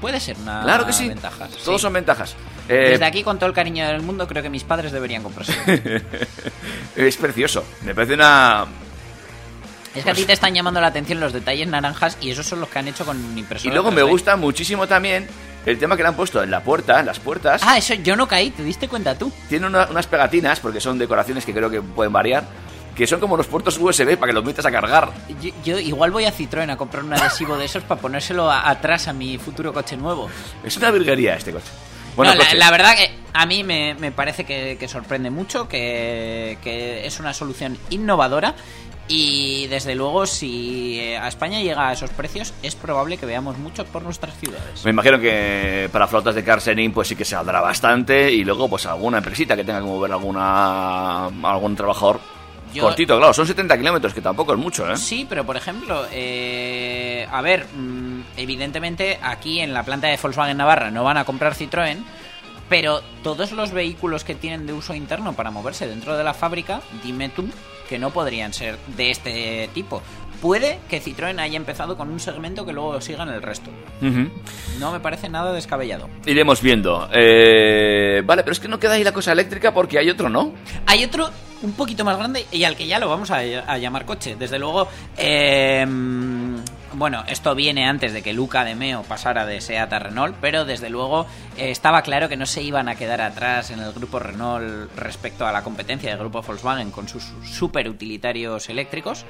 [0.00, 1.06] Puede ser una Claro que sí.
[1.06, 1.46] ventaja.
[1.64, 1.82] Todos sí.
[1.82, 2.34] son ventajas.
[2.68, 5.54] Eh, Desde aquí, con todo el cariño del mundo, creo que mis padres deberían comprarse.
[6.96, 7.64] es precioso.
[7.82, 8.64] Me parece una.
[9.94, 12.60] Es que a ti te están llamando la atención los detalles naranjas y esos son
[12.60, 13.74] los que han hecho con Y impresora.
[13.74, 14.08] luego me 3D.
[14.10, 15.28] gusta muchísimo también
[15.66, 17.62] el tema que le han puesto en la puerta, en las puertas.
[17.64, 19.32] Ah, eso yo no caí, ¿te diste cuenta tú?
[19.48, 22.44] Tiene una- unas pegatinas, porque son decoraciones que creo que pueden variar,
[22.96, 25.12] que son como los puertos USB para que los metas a cargar.
[25.40, 28.68] Yo, yo igual voy a Citroën a comprar un adhesivo de esos para ponérselo a-
[28.68, 30.28] atrás a mi futuro coche nuevo.
[30.64, 31.66] Es una virguería este coche.
[32.16, 32.58] Bueno, No, la, coche.
[32.58, 37.18] la verdad que a mí me, me parece que, que sorprende mucho, que, que es
[37.20, 38.54] una solución innovadora
[39.14, 43.58] y desde luego si eh, a España llega a esos precios es probable que veamos
[43.58, 44.82] mucho por nuestras ciudades.
[44.84, 48.70] Me imagino que para flotas de Carsening pues sí que se saldrá bastante y luego
[48.70, 52.20] pues alguna empresita que tenga que mover alguna algún trabajador
[52.72, 54.96] Yo- cortito, claro, son 70 kilómetros que tampoco es mucho, ¿eh?
[54.96, 60.56] Sí, pero por ejemplo, eh, a ver, mm, evidentemente aquí en la planta de Volkswagen
[60.56, 62.02] Navarra no van a comprar Citroën,
[62.70, 66.80] pero todos los vehículos que tienen de uso interno para moverse dentro de la fábrica,
[67.04, 67.46] dime tú
[67.92, 70.00] que no podrían ser de este tipo.
[70.40, 73.70] Puede que Citroën haya empezado con un segmento que luego siga en el resto.
[74.80, 76.08] No me parece nada descabellado.
[76.24, 77.06] Iremos viendo.
[77.12, 80.54] Eh, vale, pero es que no queda ahí la cosa eléctrica porque hay otro, ¿no?
[80.86, 81.28] Hay otro
[81.60, 84.36] un poquito más grande y al que ya lo vamos a, a llamar coche.
[84.38, 84.88] Desde luego,
[85.18, 85.84] eh,
[86.94, 90.64] bueno, esto viene antes de que Luca de Meo pasara de Seat a Renault, pero
[90.64, 91.26] desde luego
[91.56, 95.46] eh, estaba claro que no se iban a quedar atrás en el grupo Renault respecto
[95.46, 99.24] a la competencia del grupo Volkswagen con sus super utilitarios eléctricos.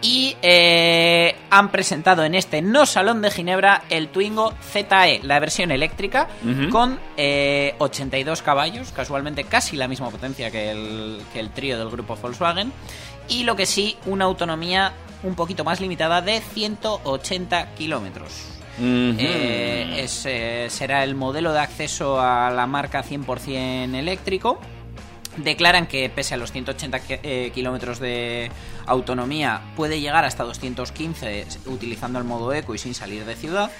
[0.00, 5.72] Y eh, han presentado en este no salón de Ginebra el Twingo ZE, la versión
[5.72, 6.28] eléctrica,
[6.70, 11.90] con eh, 82 caballos, casualmente casi la misma potencia que el, que el trío del
[11.90, 12.72] grupo Volkswagen.
[13.28, 14.92] Y lo que sí, una autonomía
[15.22, 18.32] un poquito más limitada de 180 kilómetros.
[18.80, 24.60] Eh, eh, será el modelo de acceso a la marca 100% eléctrico.
[25.36, 28.50] Declaran que pese a los 180 ki- eh, kilómetros de
[28.86, 33.70] autonomía puede llegar hasta 215 utilizando el modo eco y sin salir de ciudad.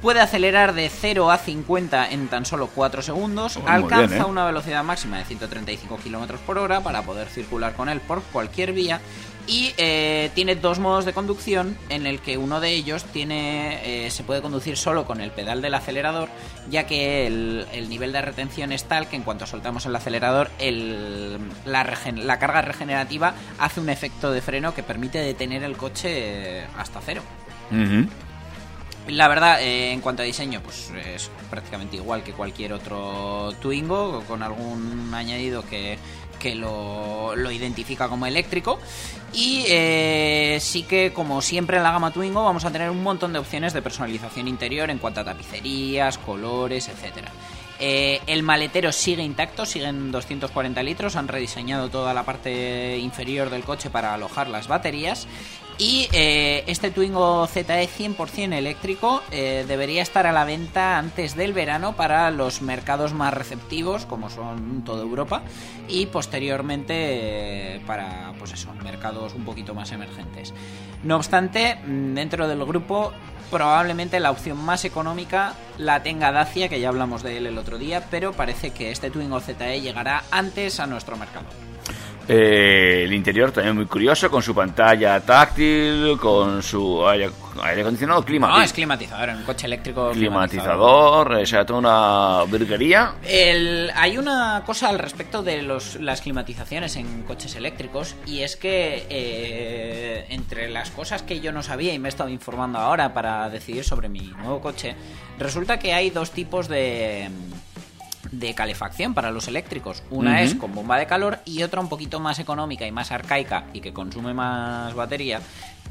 [0.00, 3.56] Puede acelerar de 0 a 50 en tan solo 4 segundos.
[3.56, 4.24] Oh, Alcanza bien, ¿eh?
[4.26, 8.72] una velocidad máxima de 135 km por hora para poder circular con él por cualquier
[8.72, 9.00] vía.
[9.48, 14.10] Y eh, tiene dos modos de conducción en el que uno de ellos tiene eh,
[14.10, 16.28] se puede conducir solo con el pedal del acelerador,
[16.68, 20.50] ya que el, el nivel de retención es tal que en cuanto soltamos el acelerador,
[20.58, 25.76] el- la, regen- la carga regenerativa hace un efecto de freno que permite detener el
[25.76, 26.08] coche
[26.62, 27.22] eh, hasta cero.
[29.08, 34.24] La verdad, eh, en cuanto a diseño, pues es prácticamente igual que cualquier otro Twingo,
[34.26, 35.96] con algún añadido que,
[36.36, 38.78] que lo, lo identifica como eléctrico.
[39.32, 43.32] Y eh, sí que, como siempre en la gama Twingo, vamos a tener un montón
[43.32, 47.30] de opciones de personalización interior en cuanto a tapicerías, colores, etcétera.
[47.78, 53.64] Eh, el maletero sigue intacto, siguen 240 litros, han rediseñado toda la parte inferior del
[53.64, 55.26] coche para alojar las baterías
[55.78, 61.52] y eh, este Twingo ZE 100% eléctrico eh, debería estar a la venta antes del
[61.52, 65.42] verano para los mercados más receptivos, como son toda Europa,
[65.88, 66.94] y posteriormente
[67.76, 70.54] eh, para pues eso, mercados un poquito más emergentes.
[71.02, 73.12] No obstante, mm, dentro del grupo
[73.50, 77.78] probablemente la opción más económica la tenga Dacia, que ya hablamos de él el otro
[77.78, 81.46] día, pero parece que este Twingo ZE llegará antes a nuestro mercado.
[82.28, 87.30] Eh, el interior también muy curioso, con su pantalla táctil, con su aire,
[87.62, 88.48] aire acondicionado, clima.
[88.48, 93.14] No, es climatizador, un coche eléctrico climatizador, o sea, toda una virguería.
[93.22, 98.56] El- hay una cosa al respecto de los, las climatizaciones en coches eléctricos y es
[98.56, 103.14] que eh, entre las cosas que yo no sabía y me he estado informando ahora
[103.14, 104.96] para decidir sobre mi nuevo coche,
[105.38, 107.28] resulta que hay dos tipos de,
[108.38, 110.02] de calefacción para los eléctricos.
[110.10, 113.64] Una es con bomba de calor y otra un poquito más económica y más arcaica
[113.72, 115.40] y que consume más batería.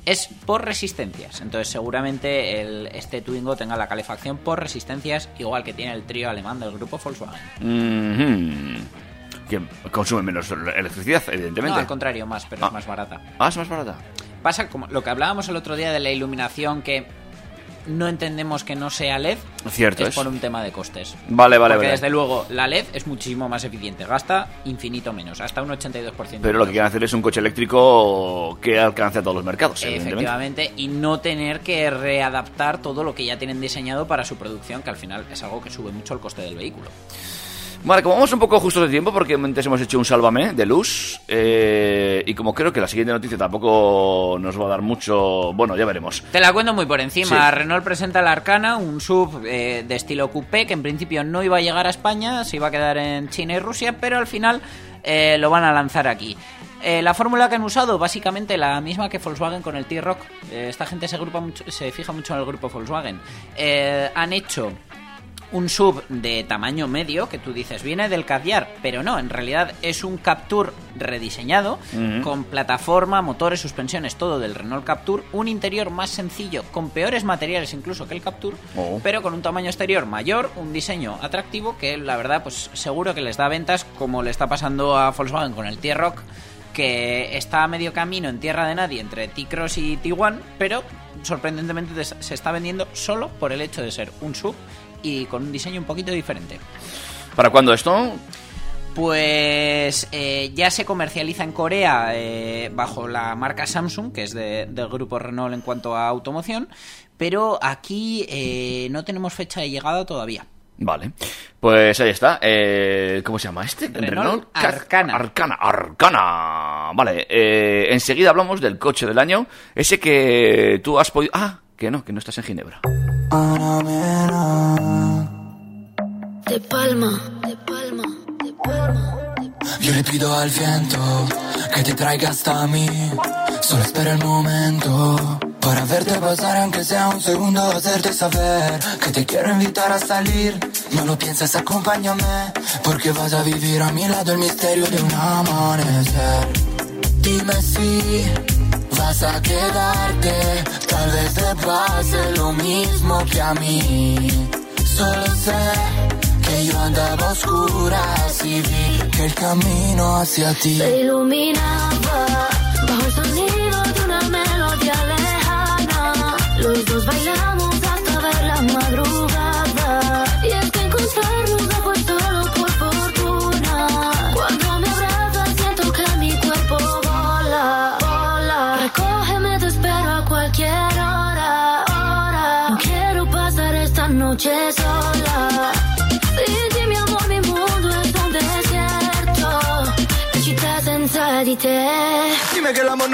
[0.06, 1.42] Es por resistencias.
[1.42, 6.30] Entonces seguramente el, este Twingo tenga la calefacción por resistencias igual que tiene el trío
[6.30, 8.86] alemán del grupo Volkswagen.
[9.50, 11.76] Que consume menos electricidad, evidentemente.
[11.76, 12.68] No, al contrario, más, pero Ah.
[12.68, 13.22] es más barata.
[13.40, 13.96] Ah, es más barata.
[14.42, 17.08] Pasa como lo que hablábamos el otro día de la iluminación que
[17.88, 19.38] no entendemos que no sea LED,
[19.70, 20.16] Cierto es, es.
[20.16, 21.16] por un tema de costes.
[21.30, 21.92] Vale, vale, Porque vale.
[21.92, 26.40] desde luego la LED es muchísimo más eficiente, gasta infinito menos, hasta un 82%.
[26.42, 29.84] Pero lo que quieren hacer es un coche eléctrico que alcance a todos los mercados.
[29.84, 34.82] Efectivamente, y no tener que readaptar todo lo que ya tienen diseñado para su producción,
[34.82, 36.90] que al final es algo que sube mucho el coste del vehículo.
[37.86, 41.22] Como vamos un poco justos de tiempo, porque antes hemos hecho un sálvame de luz,
[41.28, 45.78] eh, y como creo que la siguiente noticia tampoco nos va a dar mucho, bueno,
[45.78, 46.24] ya veremos.
[46.32, 47.28] Te la cuento muy por encima.
[47.28, 47.56] Sí.
[47.56, 51.58] Renault presenta el Arcana, un sub eh, de estilo coupé que en principio no iba
[51.58, 54.62] a llegar a España, se iba a quedar en China y Rusia, pero al final
[55.04, 56.36] eh, lo van a lanzar aquí.
[56.86, 60.20] Eh, la fórmula que han usado, básicamente la misma que Volkswagen con el T-Rock.
[60.52, 63.20] Eh, esta gente se, agrupa mucho, se fija mucho en el grupo Volkswagen.
[63.58, 64.72] Eh, han hecho
[65.52, 69.74] un sub de tamaño medio que tú dices viene del Caviar, pero no, en realidad
[69.82, 71.80] es un Captur rediseñado
[72.24, 77.74] con plataforma, motores, suspensiones, todo del Renault Captur, un interior más sencillo, con peores materiales
[77.74, 79.00] incluso que el Captur, Oh.
[79.04, 83.22] pero con un tamaño exterior mayor, un diseño atractivo que la verdad pues seguro que
[83.22, 86.22] les da ventas como le está pasando a Volkswagen con el T-Rock
[86.74, 90.84] que está a medio camino en tierra de nadie entre T-Cross y T1, pero
[91.24, 94.56] sorprendentemente se está vendiendo solo por el hecho de ser un sub
[95.06, 96.60] y con un diseño un poquito diferente.
[97.36, 98.14] ¿Para cuándo esto?
[98.96, 104.68] Pues eh, ya se comercializa en Corea eh, bajo la marca Samsung, que es de-
[104.70, 106.70] del grupo Renault en cuanto a automoción,
[107.18, 110.46] pero aquí eh, no tenemos fecha de llegada todavía.
[110.78, 111.12] Vale,
[111.60, 112.40] pues ahí está.
[113.24, 113.88] ¿Cómo se llama este?
[113.90, 115.16] Renault Car- Arcana.
[115.16, 116.92] Arcana, Arcana.
[116.94, 117.28] Vale,
[117.94, 119.46] enseguida hablamos del coche del año.
[119.74, 121.32] Ese que tú has podido...
[121.34, 122.80] Ah, que no, que no estás en Ginebra.
[126.48, 127.12] De palma,
[127.48, 128.04] de palma,
[128.44, 129.36] de palma.
[129.82, 130.98] Yo le pido al viento
[131.74, 132.88] que te traiga hasta mí.
[133.62, 139.26] Solo espera el momento para verte pasar, aunque sea un segundo, hacerte saber que te
[139.26, 140.60] quiero invitar a salir.
[140.92, 142.54] No lo pienses, acompáñame,
[142.84, 146.48] porque vas a vivir a mi lado el misterio de un amanecer.
[147.22, 148.26] Dime si
[148.98, 154.30] vas a quedarte, tal vez te pase lo mismo que a mí.
[154.98, 155.64] Solo sé
[156.46, 162.48] que yo andaba a oscuras y vi que el camino hacia ti Se iluminaba
[162.88, 166.36] bajo el sonido de una melodía lejana.
[166.60, 167.65] Los dos bailamos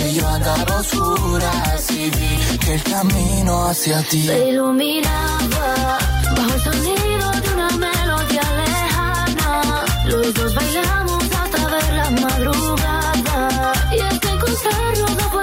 [0.00, 5.98] que yo andaba oscuras y vi que el camino hacia ti Se iluminaba
[6.36, 9.84] bajo el sonido de una melodía lejana.
[10.06, 13.72] Los dos bailamos hasta ver la madrugada.
[13.92, 15.42] Y es que encontrarnos no fue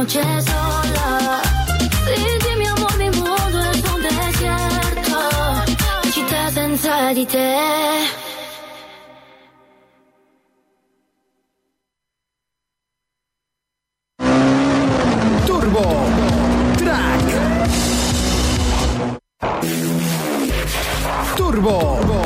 [0.00, 1.40] Noche sola.
[2.04, 5.18] Sin ti, mi amor, mi mundo es un desierto.
[6.10, 8.18] Città senza di te.
[21.36, 22.19] Turbo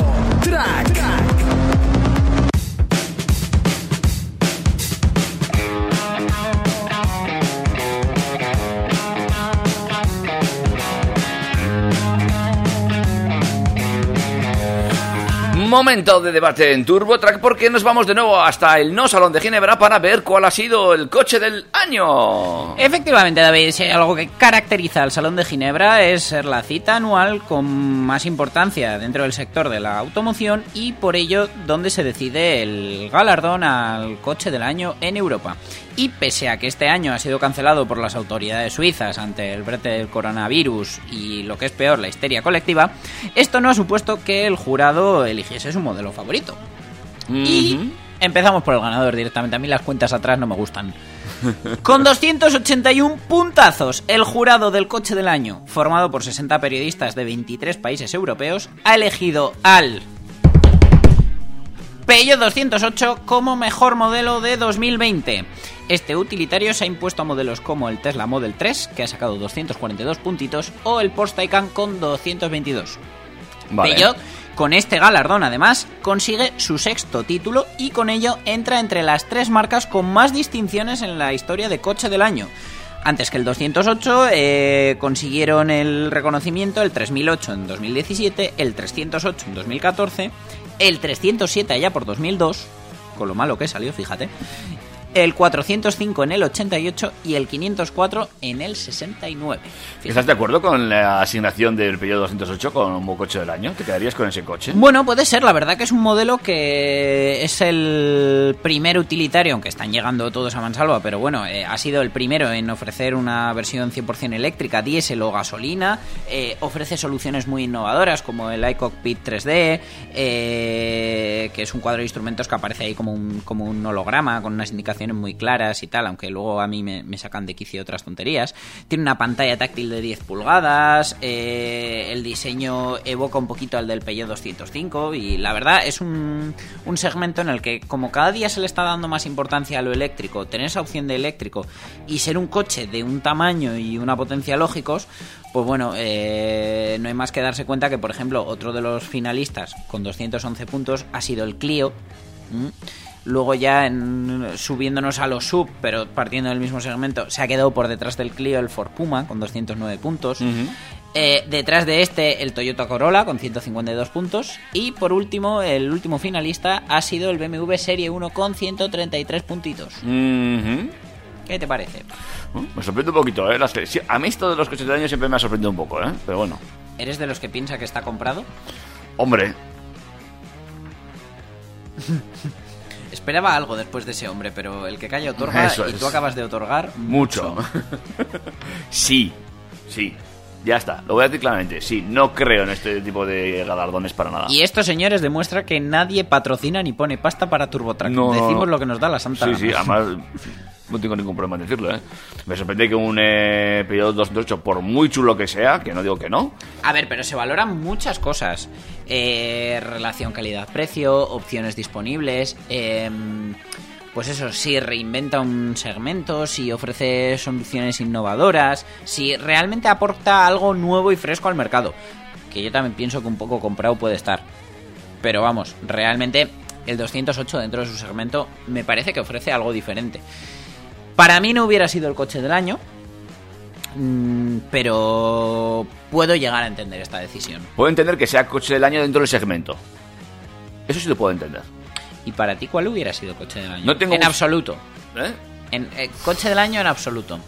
[15.65, 19.41] Momento de debate en TurboTrack porque nos vamos de nuevo hasta el No Salón de
[19.41, 22.77] Ginebra para ver cuál ha sido el coche del año.
[22.77, 27.41] Efectivamente, David, si algo que caracteriza al Salón de Ginebra es ser la cita anual
[27.41, 32.61] con más importancia dentro del sector de la automoción y por ello donde se decide
[32.61, 35.57] el galardón al coche del año en Europa.
[35.97, 39.63] Y pese a que este año ha sido cancelado por las autoridades suizas ante el
[39.63, 42.91] brete del coronavirus y lo que es peor, la histeria colectiva,
[43.33, 46.55] esto no ha supuesto que el jurado eligiese su modelo favorito.
[47.29, 49.55] Y empezamos por el ganador directamente.
[49.55, 50.93] A mí las cuentas atrás no me gustan.
[51.81, 57.77] Con 281 puntazos, el jurado del coche del año, formado por 60 periodistas de 23
[57.77, 60.01] países europeos, ha elegido al
[62.05, 65.45] Peugeot 208 como mejor modelo de 2020.
[65.87, 69.37] Este utilitario se ha impuesto a modelos como el Tesla Model 3, que ha sacado
[69.37, 72.97] 242 puntitos, o el Porsche Taycan con 222.
[73.69, 73.93] Vale.
[73.93, 74.17] Peugeot,
[74.55, 79.49] con este galardón además, consigue su sexto título y con ello entra entre las tres
[79.49, 82.47] marcas con más distinciones en la historia de coche del año.
[83.03, 89.53] Antes que el 208 eh, consiguieron el reconocimiento el 3008 en 2017, el 308 en
[89.53, 90.31] 2014,
[90.79, 92.65] el 307 allá por 2002,
[93.15, 94.27] con lo malo que salió, fíjate,
[95.15, 99.61] el 405 en el 88 y el 504 en el 69.
[100.03, 103.71] ¿Estás de acuerdo con la asignación del Peugeot 208 como coche del año?
[103.77, 104.73] ¿Te quedarías con ese coche?
[104.75, 109.69] Bueno, puede ser, la verdad que es un modelo que es el primer utilitario, aunque
[109.69, 113.53] están llegando todos a mansalva, pero bueno, eh, ha sido el primero en ofrecer una
[113.53, 115.99] versión 100% eléctrica, diésel o gasolina,
[116.29, 119.79] eh, ofrece soluciones muy innovadoras como el iCockpit 3D,
[120.13, 124.41] eh, que es un cuadro de instrumentos que aparece ahí como un, como un holograma
[124.41, 127.81] con unas indicaciones muy claras y tal, aunque luego a mí me, sacan de quicio
[127.81, 128.55] otras tonterías.
[128.87, 134.01] Tiene una pantalla táctil de 10 pulgadas, eh, el diseño evoca un poquito al del
[134.01, 136.53] Peugeot 205 y la verdad es un,
[136.85, 139.81] un segmento en el que como cada día se le está dando más importancia a
[139.81, 141.65] lo eléctrico, tener esa opción de eléctrico
[142.07, 145.07] y ser un coche de un tamaño y una potencia lógicos,
[145.53, 149.03] pues bueno, eh, no hay más que darse cuenta que por ejemplo otro de los
[149.03, 151.93] finalistas con 211 puntos ha sido el Clio.
[153.25, 157.71] Luego ya en- subiéndonos a los sub, pero partiendo del mismo segmento, se ha quedado
[157.71, 160.39] por detrás del Clio el Ford Puma con 209 puntos.
[161.17, 164.59] Eh, detrás de este el Toyota Corolla con 152 puntos.
[164.73, 169.93] Y por último, el último finalista ha sido el BMW Serie 1 con 133 puntitos.
[170.03, 172.03] ¿Qué te parece?
[172.53, 173.57] Uh, Me sorprende un poquito, ¿eh?
[173.57, 175.69] Las que- sí, a mí esto de los coches del año siempre me ha sorprendido
[175.71, 176.11] un poco, ¿eh?
[176.25, 176.59] Pero bueno.
[176.97, 178.43] ¿Eres de los que piensa que está comprado?
[179.17, 179.53] Hombre,
[183.15, 185.99] Esperaba algo después de ese hombre, pero el que calla otorga Eso y es.
[185.99, 187.55] tú acabas de otorgar mucho.
[188.89, 189.31] sí,
[189.87, 190.13] sí.
[190.65, 191.79] Ya está, lo voy a decir claramente.
[191.79, 194.47] Sí, no creo en este tipo de galardones para nada.
[194.49, 198.11] Y esto, señores, demuestra que nadie patrocina ni pone pasta para TurboTrack.
[198.11, 199.57] No, Decimos lo que nos da la santa Sí, gana.
[199.59, 200.17] sí, además
[200.89, 201.99] no tengo ningún problema en decirlo, ¿eh?
[202.47, 206.17] Me sorprende que un eh, Peugeot 208, por muy chulo que sea, que no digo
[206.17, 206.53] que no,
[206.83, 208.67] A ver, pero se valoran muchas cosas.
[209.07, 212.57] Eh, relación calidad-precio, opciones disponibles.
[212.69, 213.53] em,
[214.13, 221.11] pues eso, si reinventa un segmento, si ofrece soluciones innovadoras, si realmente aporta algo nuevo
[221.11, 221.93] y fresco al mercado.
[222.53, 224.41] Que yo también pienso que un poco comprado puede estar.
[225.21, 226.47] Pero vamos, realmente
[226.87, 230.21] el 208 dentro de su segmento me parece que ofrece algo diferente.
[231.17, 232.79] Para mí no hubiera sido el coche del año,
[234.71, 237.61] pero puedo llegar a entender esta decisión.
[237.75, 239.75] puedo entender que sea coche del año dentro del segmento.
[240.87, 241.61] Eso sí lo puedo entender.
[242.25, 243.85] ¿Y para ti cuál hubiera sido coche del año?
[243.85, 244.75] No tengo en un- absoluto.
[245.15, 245.31] ¿Eh?
[245.71, 247.39] En, eh, coche del año en absoluto.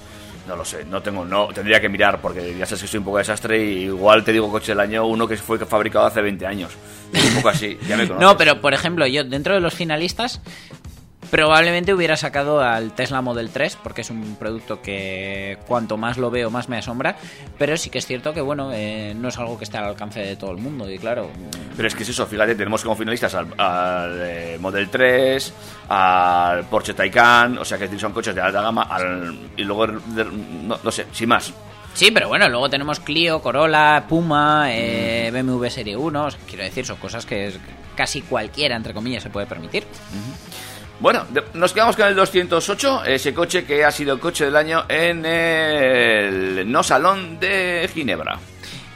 [0.48, 3.04] No lo sé, no tengo, no, tendría que mirar porque ya sabes que soy un
[3.04, 6.46] poco desastre y igual te digo coche del año uno que fue fabricado hace 20
[6.48, 6.72] años.
[7.14, 8.22] Un poco así, ya me conoces.
[8.26, 10.40] No, pero por ejemplo, yo dentro de los finalistas
[11.30, 16.30] probablemente hubiera sacado al Tesla Model 3 porque es un producto que cuanto más lo
[16.32, 17.18] veo más me asombra,
[17.58, 20.20] pero sí que es cierto que bueno, eh, no es algo que esté al alcance
[20.22, 21.30] de todo el mundo y claro,
[21.76, 25.54] Pero es que es eso, fíjate, tenemos como finalistas al, al, eh, Model 3,
[25.90, 30.26] al Porsche Taycan, o sea que son coches de alta gama, al- y luego, de-
[30.64, 31.54] no, no sé, sin más.
[31.94, 36.26] Sí, pero bueno, luego tenemos Clio, Corolla, Puma, eh, BMW Serie 1.
[36.26, 37.52] o sea, quiero decir, son cosas que
[37.96, 39.84] casi cualquiera, entre comillas, se puede permitir.
[41.00, 44.84] Bueno, nos quedamos con el 208, ese coche que ha sido el coche del año
[44.90, 48.40] en el No Salón de Ginebra.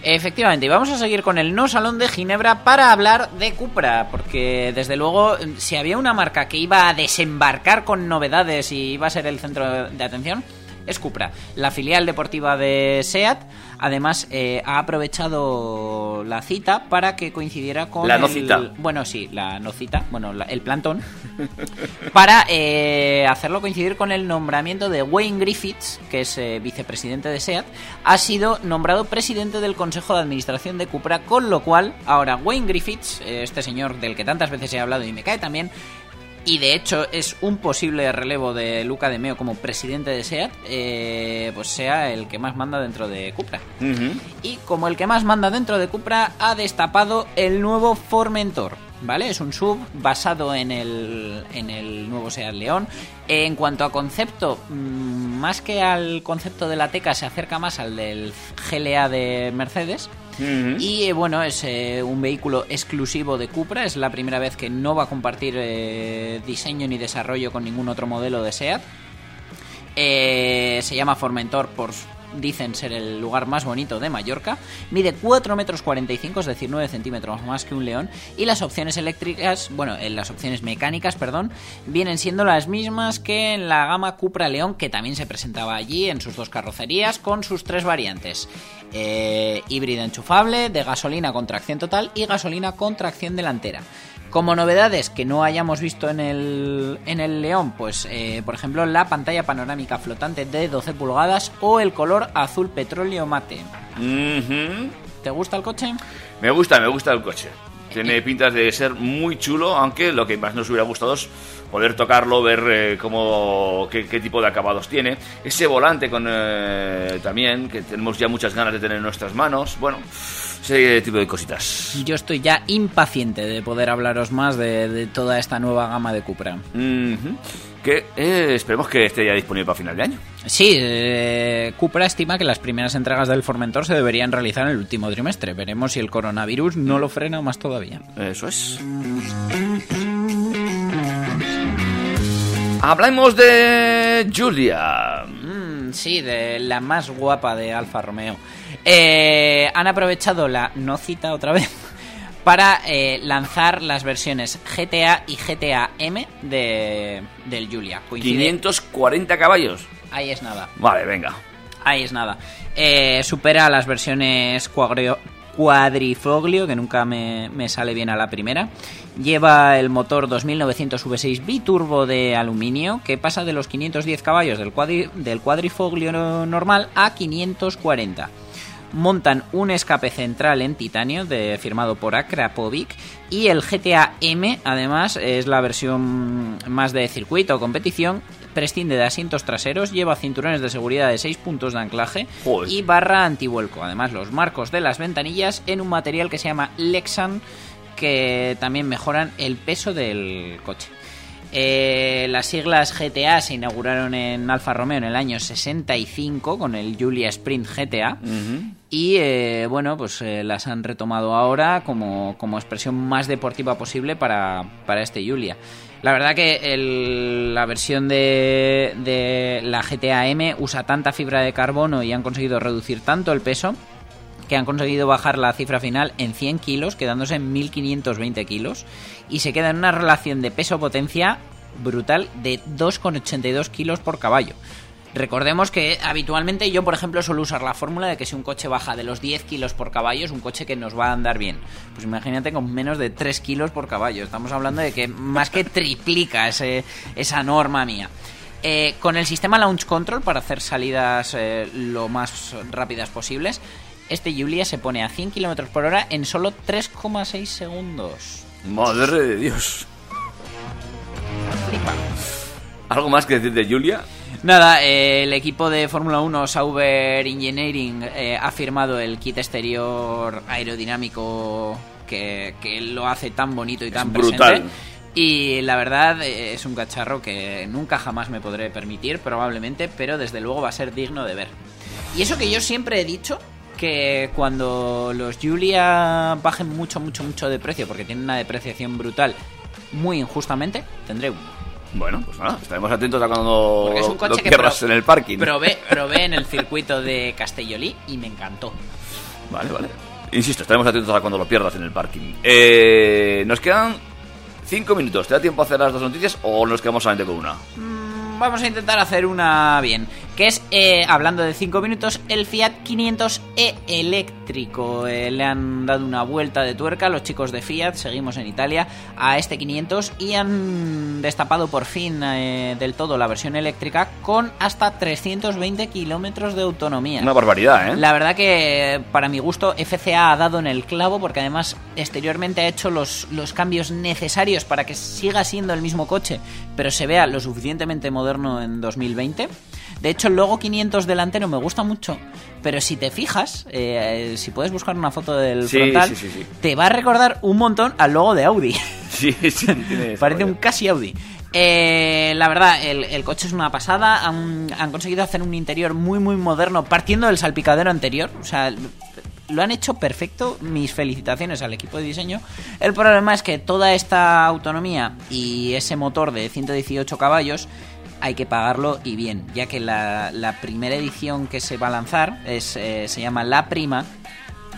[0.03, 4.07] Efectivamente, y vamos a seguir con el no salón de Ginebra para hablar de Cupra,
[4.09, 9.05] porque desde luego, si había una marca que iba a desembarcar con novedades y iba
[9.05, 10.43] a ser el centro de atención,
[10.87, 13.43] es Cupra, la filial deportiva de SEAT.
[13.81, 18.07] Además, eh, ha aprovechado la cita para que coincidiera con.
[18.07, 18.71] La no el-.
[18.77, 21.01] Bueno, sí, la no cita, bueno, la- el plantón.
[22.13, 27.39] para eh, hacerlo coincidir con el nombramiento de Wayne Griffiths, que es eh, vicepresidente de
[27.39, 27.65] SEAT,
[28.03, 32.67] ha sido nombrado presidente del Consejo de Administración de Cupra, con lo cual ahora Wayne
[32.67, 35.71] Griffiths, eh, este señor del que tantas veces he hablado y me cae también,
[36.45, 40.51] y de hecho es un posible relevo de Luca de Meo como presidente de SEAT,
[40.67, 43.59] eh, pues sea el que más manda dentro de Cupra.
[44.41, 48.77] Y como el que más manda dentro de Cupra, ha destapado el nuevo Formentor.
[49.03, 49.31] ¿Vale?
[49.31, 52.87] Es un sub basado en el, en el nuevo Seat León.
[53.27, 54.73] En cuanto a concepto, mm,
[55.39, 58.31] más que al concepto de la Teca, se acerca más al del
[58.69, 60.07] GLA de Mercedes.
[60.39, 63.85] Y eh, bueno, es eh, un vehículo exclusivo de Cupra.
[63.85, 67.89] Es la primera vez que no va a compartir eh, diseño ni desarrollo con ningún
[67.89, 68.81] otro modelo de SEAT.
[69.95, 71.91] Se llama Formentor por
[72.39, 74.57] dicen ser el lugar más bonito de Mallorca.
[74.91, 78.09] Mide 4 metros 45, es decir, 9 centímetros más que un león.
[78.37, 81.51] Y las opciones eléctricas, bueno, eh, las opciones mecánicas, perdón,
[81.87, 86.09] vienen siendo las mismas que en la gama Cupra León, que también se presentaba allí
[86.09, 88.47] en sus dos carrocerías, con sus tres variantes.
[88.93, 93.81] Eh, híbrida enchufable, de gasolina con tracción total y gasolina con tracción delantera.
[94.31, 98.85] Como novedades que no hayamos visto en el, en el León, pues eh, por ejemplo
[98.85, 103.59] la pantalla panorámica flotante de 12 pulgadas o el color azul petróleo mate.
[105.21, 105.93] ¿Te gusta el coche?
[106.41, 107.49] Me gusta, me gusta el coche.
[107.93, 111.27] Tiene pintas de ser muy chulo, aunque lo que más nos hubiera gustado es
[111.71, 115.17] poder tocarlo, ver eh, cómo, qué, qué tipo de acabados tiene.
[115.43, 119.77] Ese volante con eh, también, que tenemos ya muchas ganas de tener en nuestras manos.
[119.79, 122.01] Bueno, ese tipo de cositas.
[122.05, 126.21] Yo estoy ya impaciente de poder hablaros más de, de toda esta nueva gama de
[126.21, 126.57] Cupra.
[127.83, 130.17] Que eh, esperemos que esté ya disponible para final de año.
[130.45, 134.77] Sí, eh, Cupra estima que las primeras entregas del Formentor se deberían realizar en el
[134.77, 135.53] último trimestre.
[135.53, 138.01] Veremos si el coronavirus no lo frena más todavía.
[138.17, 138.79] Eso es.
[142.83, 145.25] Hablamos de Julia.
[145.25, 148.37] Mm, sí, de la más guapa de Alfa Romeo.
[148.83, 151.69] Eh, han aprovechado la no cita otra vez
[152.43, 158.01] para eh, lanzar las versiones GTA y GTA M de, del Julia.
[158.09, 159.85] Coincide- 540 caballos.
[160.11, 160.69] Ahí es nada.
[160.77, 161.33] Vale, venga.
[161.83, 162.37] Ahí es nada.
[162.75, 165.17] Eh, supera las versiones cuadrio-
[165.55, 168.69] cuadrifoglio, que nunca me, me sale bien a la primera.
[169.21, 174.73] Lleva el motor 2900 V6 biturbo de aluminio, que pasa de los 510 caballos del,
[174.73, 175.41] cuadri- del
[176.45, 178.29] normal a 540.
[178.93, 182.95] Montan un escape central en titanio de, firmado por Akrapovic
[183.29, 188.21] y el GTA M además es la versión más de circuito o competición
[188.53, 192.69] prescinde de asientos traseros, lleva cinturones de seguridad de 6 puntos de anclaje Joder.
[192.69, 193.83] y barra antivuelco.
[193.83, 197.41] Además, los marcos de las ventanillas en un material que se llama Lexan,
[197.95, 200.89] que también mejoran el peso del coche.
[201.53, 206.95] Eh, las siglas GTA se inauguraron en Alfa Romeo en el año 65 con el
[206.99, 208.17] Julia Sprint GTA.
[208.89, 214.15] Y eh, bueno, pues eh, las han retomado ahora como, como expresión más deportiva posible
[214.15, 215.57] para, para este Julia.
[216.01, 221.53] La verdad que el- la versión de, de la GTA M usa tanta fibra de
[221.53, 223.75] carbono y han conseguido reducir tanto el peso
[224.51, 228.85] que han conseguido bajar la cifra final en 100 kilos, quedándose en 1520 kilos,
[229.29, 231.37] y se queda en una relación de peso-potencia
[231.81, 234.53] brutal de 2,82 kilos por caballo.
[235.13, 238.67] Recordemos que habitualmente yo, por ejemplo, suelo usar la fórmula de que si un coche
[238.67, 241.37] baja de los 10 kilos por caballo es un coche que nos va a andar
[241.37, 241.57] bien.
[241.93, 244.25] Pues imagínate con menos de 3 kilos por caballo.
[244.25, 246.83] Estamos hablando de que más que triplica ese,
[247.15, 248.09] esa norma mía.
[248.63, 253.59] Eh, con el sistema Launch Control para hacer salidas eh, lo más rápidas posibles,
[254.11, 258.43] este Julia se pone a 100 km por hora en solo 3,6 segundos.
[258.65, 259.87] Madre de Dios.
[261.67, 261.93] Flipa.
[262.89, 264.01] ¿Algo más que decir de Julia?
[264.43, 270.43] Nada, eh, el equipo de Fórmula 1 Sauber Engineering eh, ha firmado el kit exterior
[270.47, 274.37] aerodinámico que, que lo hace tan bonito y tan brutal.
[274.37, 274.69] presente.
[275.13, 280.17] Y la verdad eh, es un cacharro que nunca jamás me podré permitir, probablemente, pero
[280.17, 281.47] desde luego va a ser digno de ver.
[282.17, 283.39] Y eso que yo siempre he dicho
[283.81, 289.33] que cuando los Julia bajen mucho, mucho, mucho de precio, porque tienen una depreciación brutal,
[289.93, 291.39] muy injustamente, tendré uno.
[291.95, 295.01] Bueno, pues nada, estaremos atentos a cuando Porque es un lo coche pierdas en el
[295.01, 295.39] parking.
[295.39, 298.71] Probé, probé en el circuito de Castellolí y me encantó.
[299.49, 299.87] Vale, vale.
[300.31, 302.35] Insisto, estaremos atentos a cuando lo pierdas en el parking.
[302.43, 303.95] Eh, nos quedan
[304.63, 305.27] cinco minutos.
[305.27, 307.55] ¿Te da tiempo a hacer las dos noticias o nos quedamos solamente con una?
[307.75, 308.01] Mm,
[308.41, 310.07] Vamos a intentar hacer una bien.
[310.41, 315.05] Que es, eh, hablando de 5 minutos, el Fiat 500e eléctrico.
[315.05, 318.87] Eh, le han dado una vuelta de tuerca los chicos de Fiat, seguimos en Italia,
[319.15, 324.51] a este 500 y han destapado por fin eh, del todo la versión eléctrica con
[324.57, 327.21] hasta 320 kilómetros de autonomía.
[327.21, 327.97] Una barbaridad, ¿eh?
[327.97, 332.61] La verdad que para mi gusto FCA ha dado en el clavo porque además exteriormente
[332.61, 336.39] ha hecho los, los cambios necesarios para que siga siendo el mismo coche,
[336.75, 339.47] pero se vea lo suficientemente moderno en 2020.
[340.01, 342.17] De hecho, el logo 500 delantero me gusta mucho,
[342.63, 346.29] pero si te fijas, eh, si puedes buscar una foto del Sí, frontal, sí, sí,
[346.33, 346.45] sí.
[346.61, 348.75] te va a recordar un montón al logo de Audi.
[349.11, 349.67] Sí, sí,
[350.19, 351.13] Parece un casi Audi.
[351.53, 354.25] Eh, la verdad, el, el coche es una pasada.
[354.25, 358.31] Han, han conseguido hacer un interior muy, muy moderno, partiendo del salpicadero anterior.
[358.39, 358.73] O sea,
[359.49, 360.57] lo han hecho perfecto.
[360.61, 362.39] Mis felicitaciones al equipo de diseño.
[362.79, 367.67] El problema es que toda esta autonomía y ese motor de 118 caballos
[368.21, 371.91] hay que pagarlo y bien, ya que la, la primera edición que se va a
[371.91, 374.05] lanzar es, eh, se llama La Prima,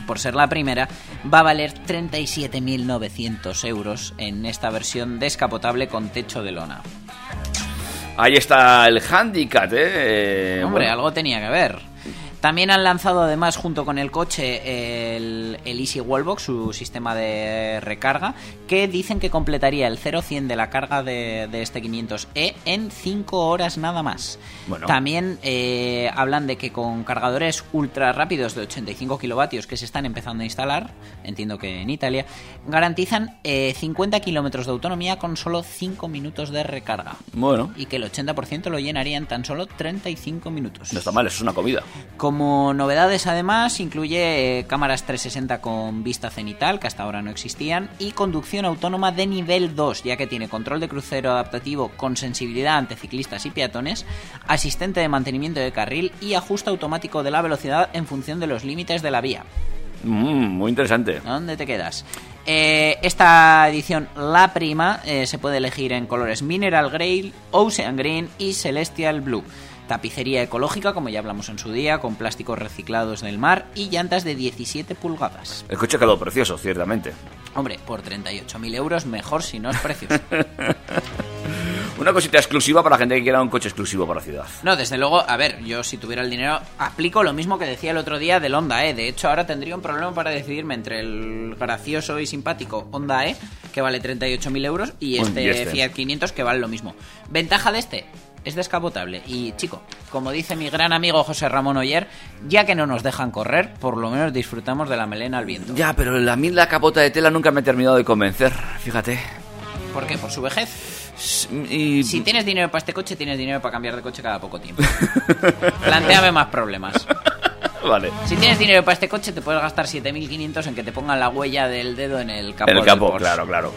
[0.07, 0.87] por ser la primera,
[1.31, 6.81] va a valer 37.900 euros en esta versión descapotable con techo de lona.
[8.17, 10.61] Ahí está el handicap, ¿eh?
[10.63, 11.92] Hombre, bueno, algo tenía que ver.
[12.43, 17.79] También han lanzado además junto con el coche el, el Easy Wallbox, su sistema de
[17.79, 18.35] recarga,
[18.67, 23.47] que dicen que completaría el 0-100 de la carga de, de este 500e en 5
[23.47, 24.39] horas nada más.
[24.67, 24.87] Bueno.
[24.87, 30.05] También eh, hablan de que con cargadores ultra rápidos de 85 kilovatios que se están
[30.05, 30.91] empezando a instalar,
[31.23, 32.25] entiendo que en Italia,
[32.67, 37.15] garantizan eh, 50 kilómetros de autonomía con solo 5 minutos de recarga.
[37.31, 40.91] Bueno, Y que el 80% lo llenaría en tan solo 35 minutos.
[40.91, 41.83] no está mal, eso es una comida.
[42.17, 47.89] Como novedades, además, incluye eh, cámaras 360 con vista cenital, que hasta ahora no existían,
[47.99, 52.77] y conducción autónoma de nivel 2, ya que tiene control de crucero adaptativo con sensibilidad
[52.77, 54.05] ante ciclistas y peatones,
[54.47, 58.63] asistente de mantenimiento de carril y ajuste automático de la velocidad en función de los
[58.63, 59.43] límites de la vía.
[60.03, 61.21] Mm, muy interesante.
[61.21, 62.05] ¿Dónde te quedas?
[62.45, 68.29] Eh, esta edición, la prima, eh, se puede elegir en colores Mineral Grey, Ocean Green
[68.37, 69.43] y Celestial Blue.
[69.93, 74.23] Tapicería ecológica, como ya hablamos en su día, con plásticos reciclados del mar y llantas
[74.23, 75.65] de 17 pulgadas.
[75.69, 77.13] El coche quedó precioso, ciertamente.
[77.53, 80.19] Hombre, por 38.000 euros, mejor si no es precioso.
[81.99, 84.45] Una cosita exclusiva para la gente que quiera un coche exclusivo para la ciudad.
[84.63, 87.91] No, desde luego, a ver, yo si tuviera el dinero, aplico lo mismo que decía
[87.91, 88.95] el otro día del Honda E.
[88.95, 93.35] De hecho, ahora tendría un problema para decidirme entre el gracioso y simpático Honda E,
[93.71, 95.67] que vale 38.000 euros, y este, y este.
[95.67, 96.95] Fiat 500, que vale lo mismo.
[97.29, 98.05] Ventaja de este,
[98.43, 99.21] es descapotable.
[99.25, 99.81] Y chico,
[100.11, 102.07] como dice mi gran amigo José Ramón Oyer,
[102.47, 105.73] ya que no nos dejan correr, por lo menos disfrutamos de la melena al viento.
[105.75, 109.19] Ya, pero a mí la capota de tela nunca me ha terminado de convencer, fíjate.
[109.93, 110.17] ¿Por qué?
[110.17, 111.11] ¿Por su vejez?
[111.69, 112.03] Y...
[112.03, 114.81] Si tienes dinero para este coche, tienes dinero para cambiar de coche cada poco tiempo.
[115.85, 117.07] Plantéame más problemas.
[117.87, 118.11] Vale.
[118.25, 121.29] Si tienes dinero para este coche, te puedes gastar 7.500 en que te pongan la
[121.29, 122.71] huella del dedo en el capó.
[122.71, 123.17] En el Porsche.
[123.19, 123.73] claro, claro.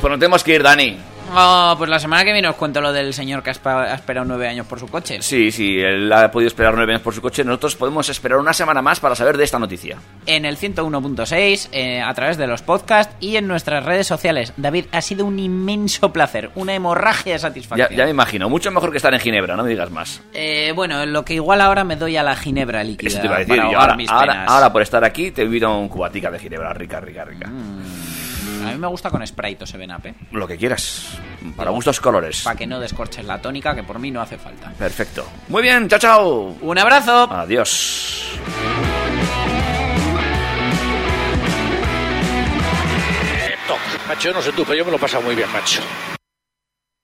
[0.00, 0.98] Pues nos tenemos que ir, Dani.
[1.34, 4.48] Oh, pues la semana que viene os cuento lo del señor que ha esperado nueve
[4.48, 5.22] años por su coche.
[5.22, 7.44] Sí, sí, él ha podido esperar nueve años por su coche.
[7.44, 9.96] Nosotros podemos esperar una semana más para saber de esta noticia.
[10.26, 14.52] En el 101.6, eh, a través de los podcasts y en nuestras redes sociales.
[14.56, 17.88] David, ha sido un inmenso placer, una hemorragia de satisfacción.
[17.96, 20.22] ya me imagino, mucho mejor que estar en Ginebra, no me digas más.
[20.34, 23.36] Eh, bueno, lo que igual ahora me doy a la ginebra líquida Eso te iba
[23.36, 23.56] a decir.
[23.56, 24.50] para y ahogar ahora, mis ahora, penas.
[24.50, 27.50] ahora por estar aquí te invito a un cubatica de Ginebra, rica, rica, rica.
[28.62, 30.14] A mí me gusta con Sprite o 7-Up, ¿eh?
[30.32, 31.18] Lo que quieras.
[31.56, 32.42] Para gustos colores.
[32.42, 34.70] Para que no descorches la tónica, que por mí no hace falta.
[34.70, 35.26] Perfecto.
[35.48, 36.56] Muy bien, chao, chao.
[36.60, 37.30] Un abrazo.
[37.30, 38.38] Adiós.
[44.08, 45.80] Macho, no sé tú, pero yo me lo he pasado muy bien, macho.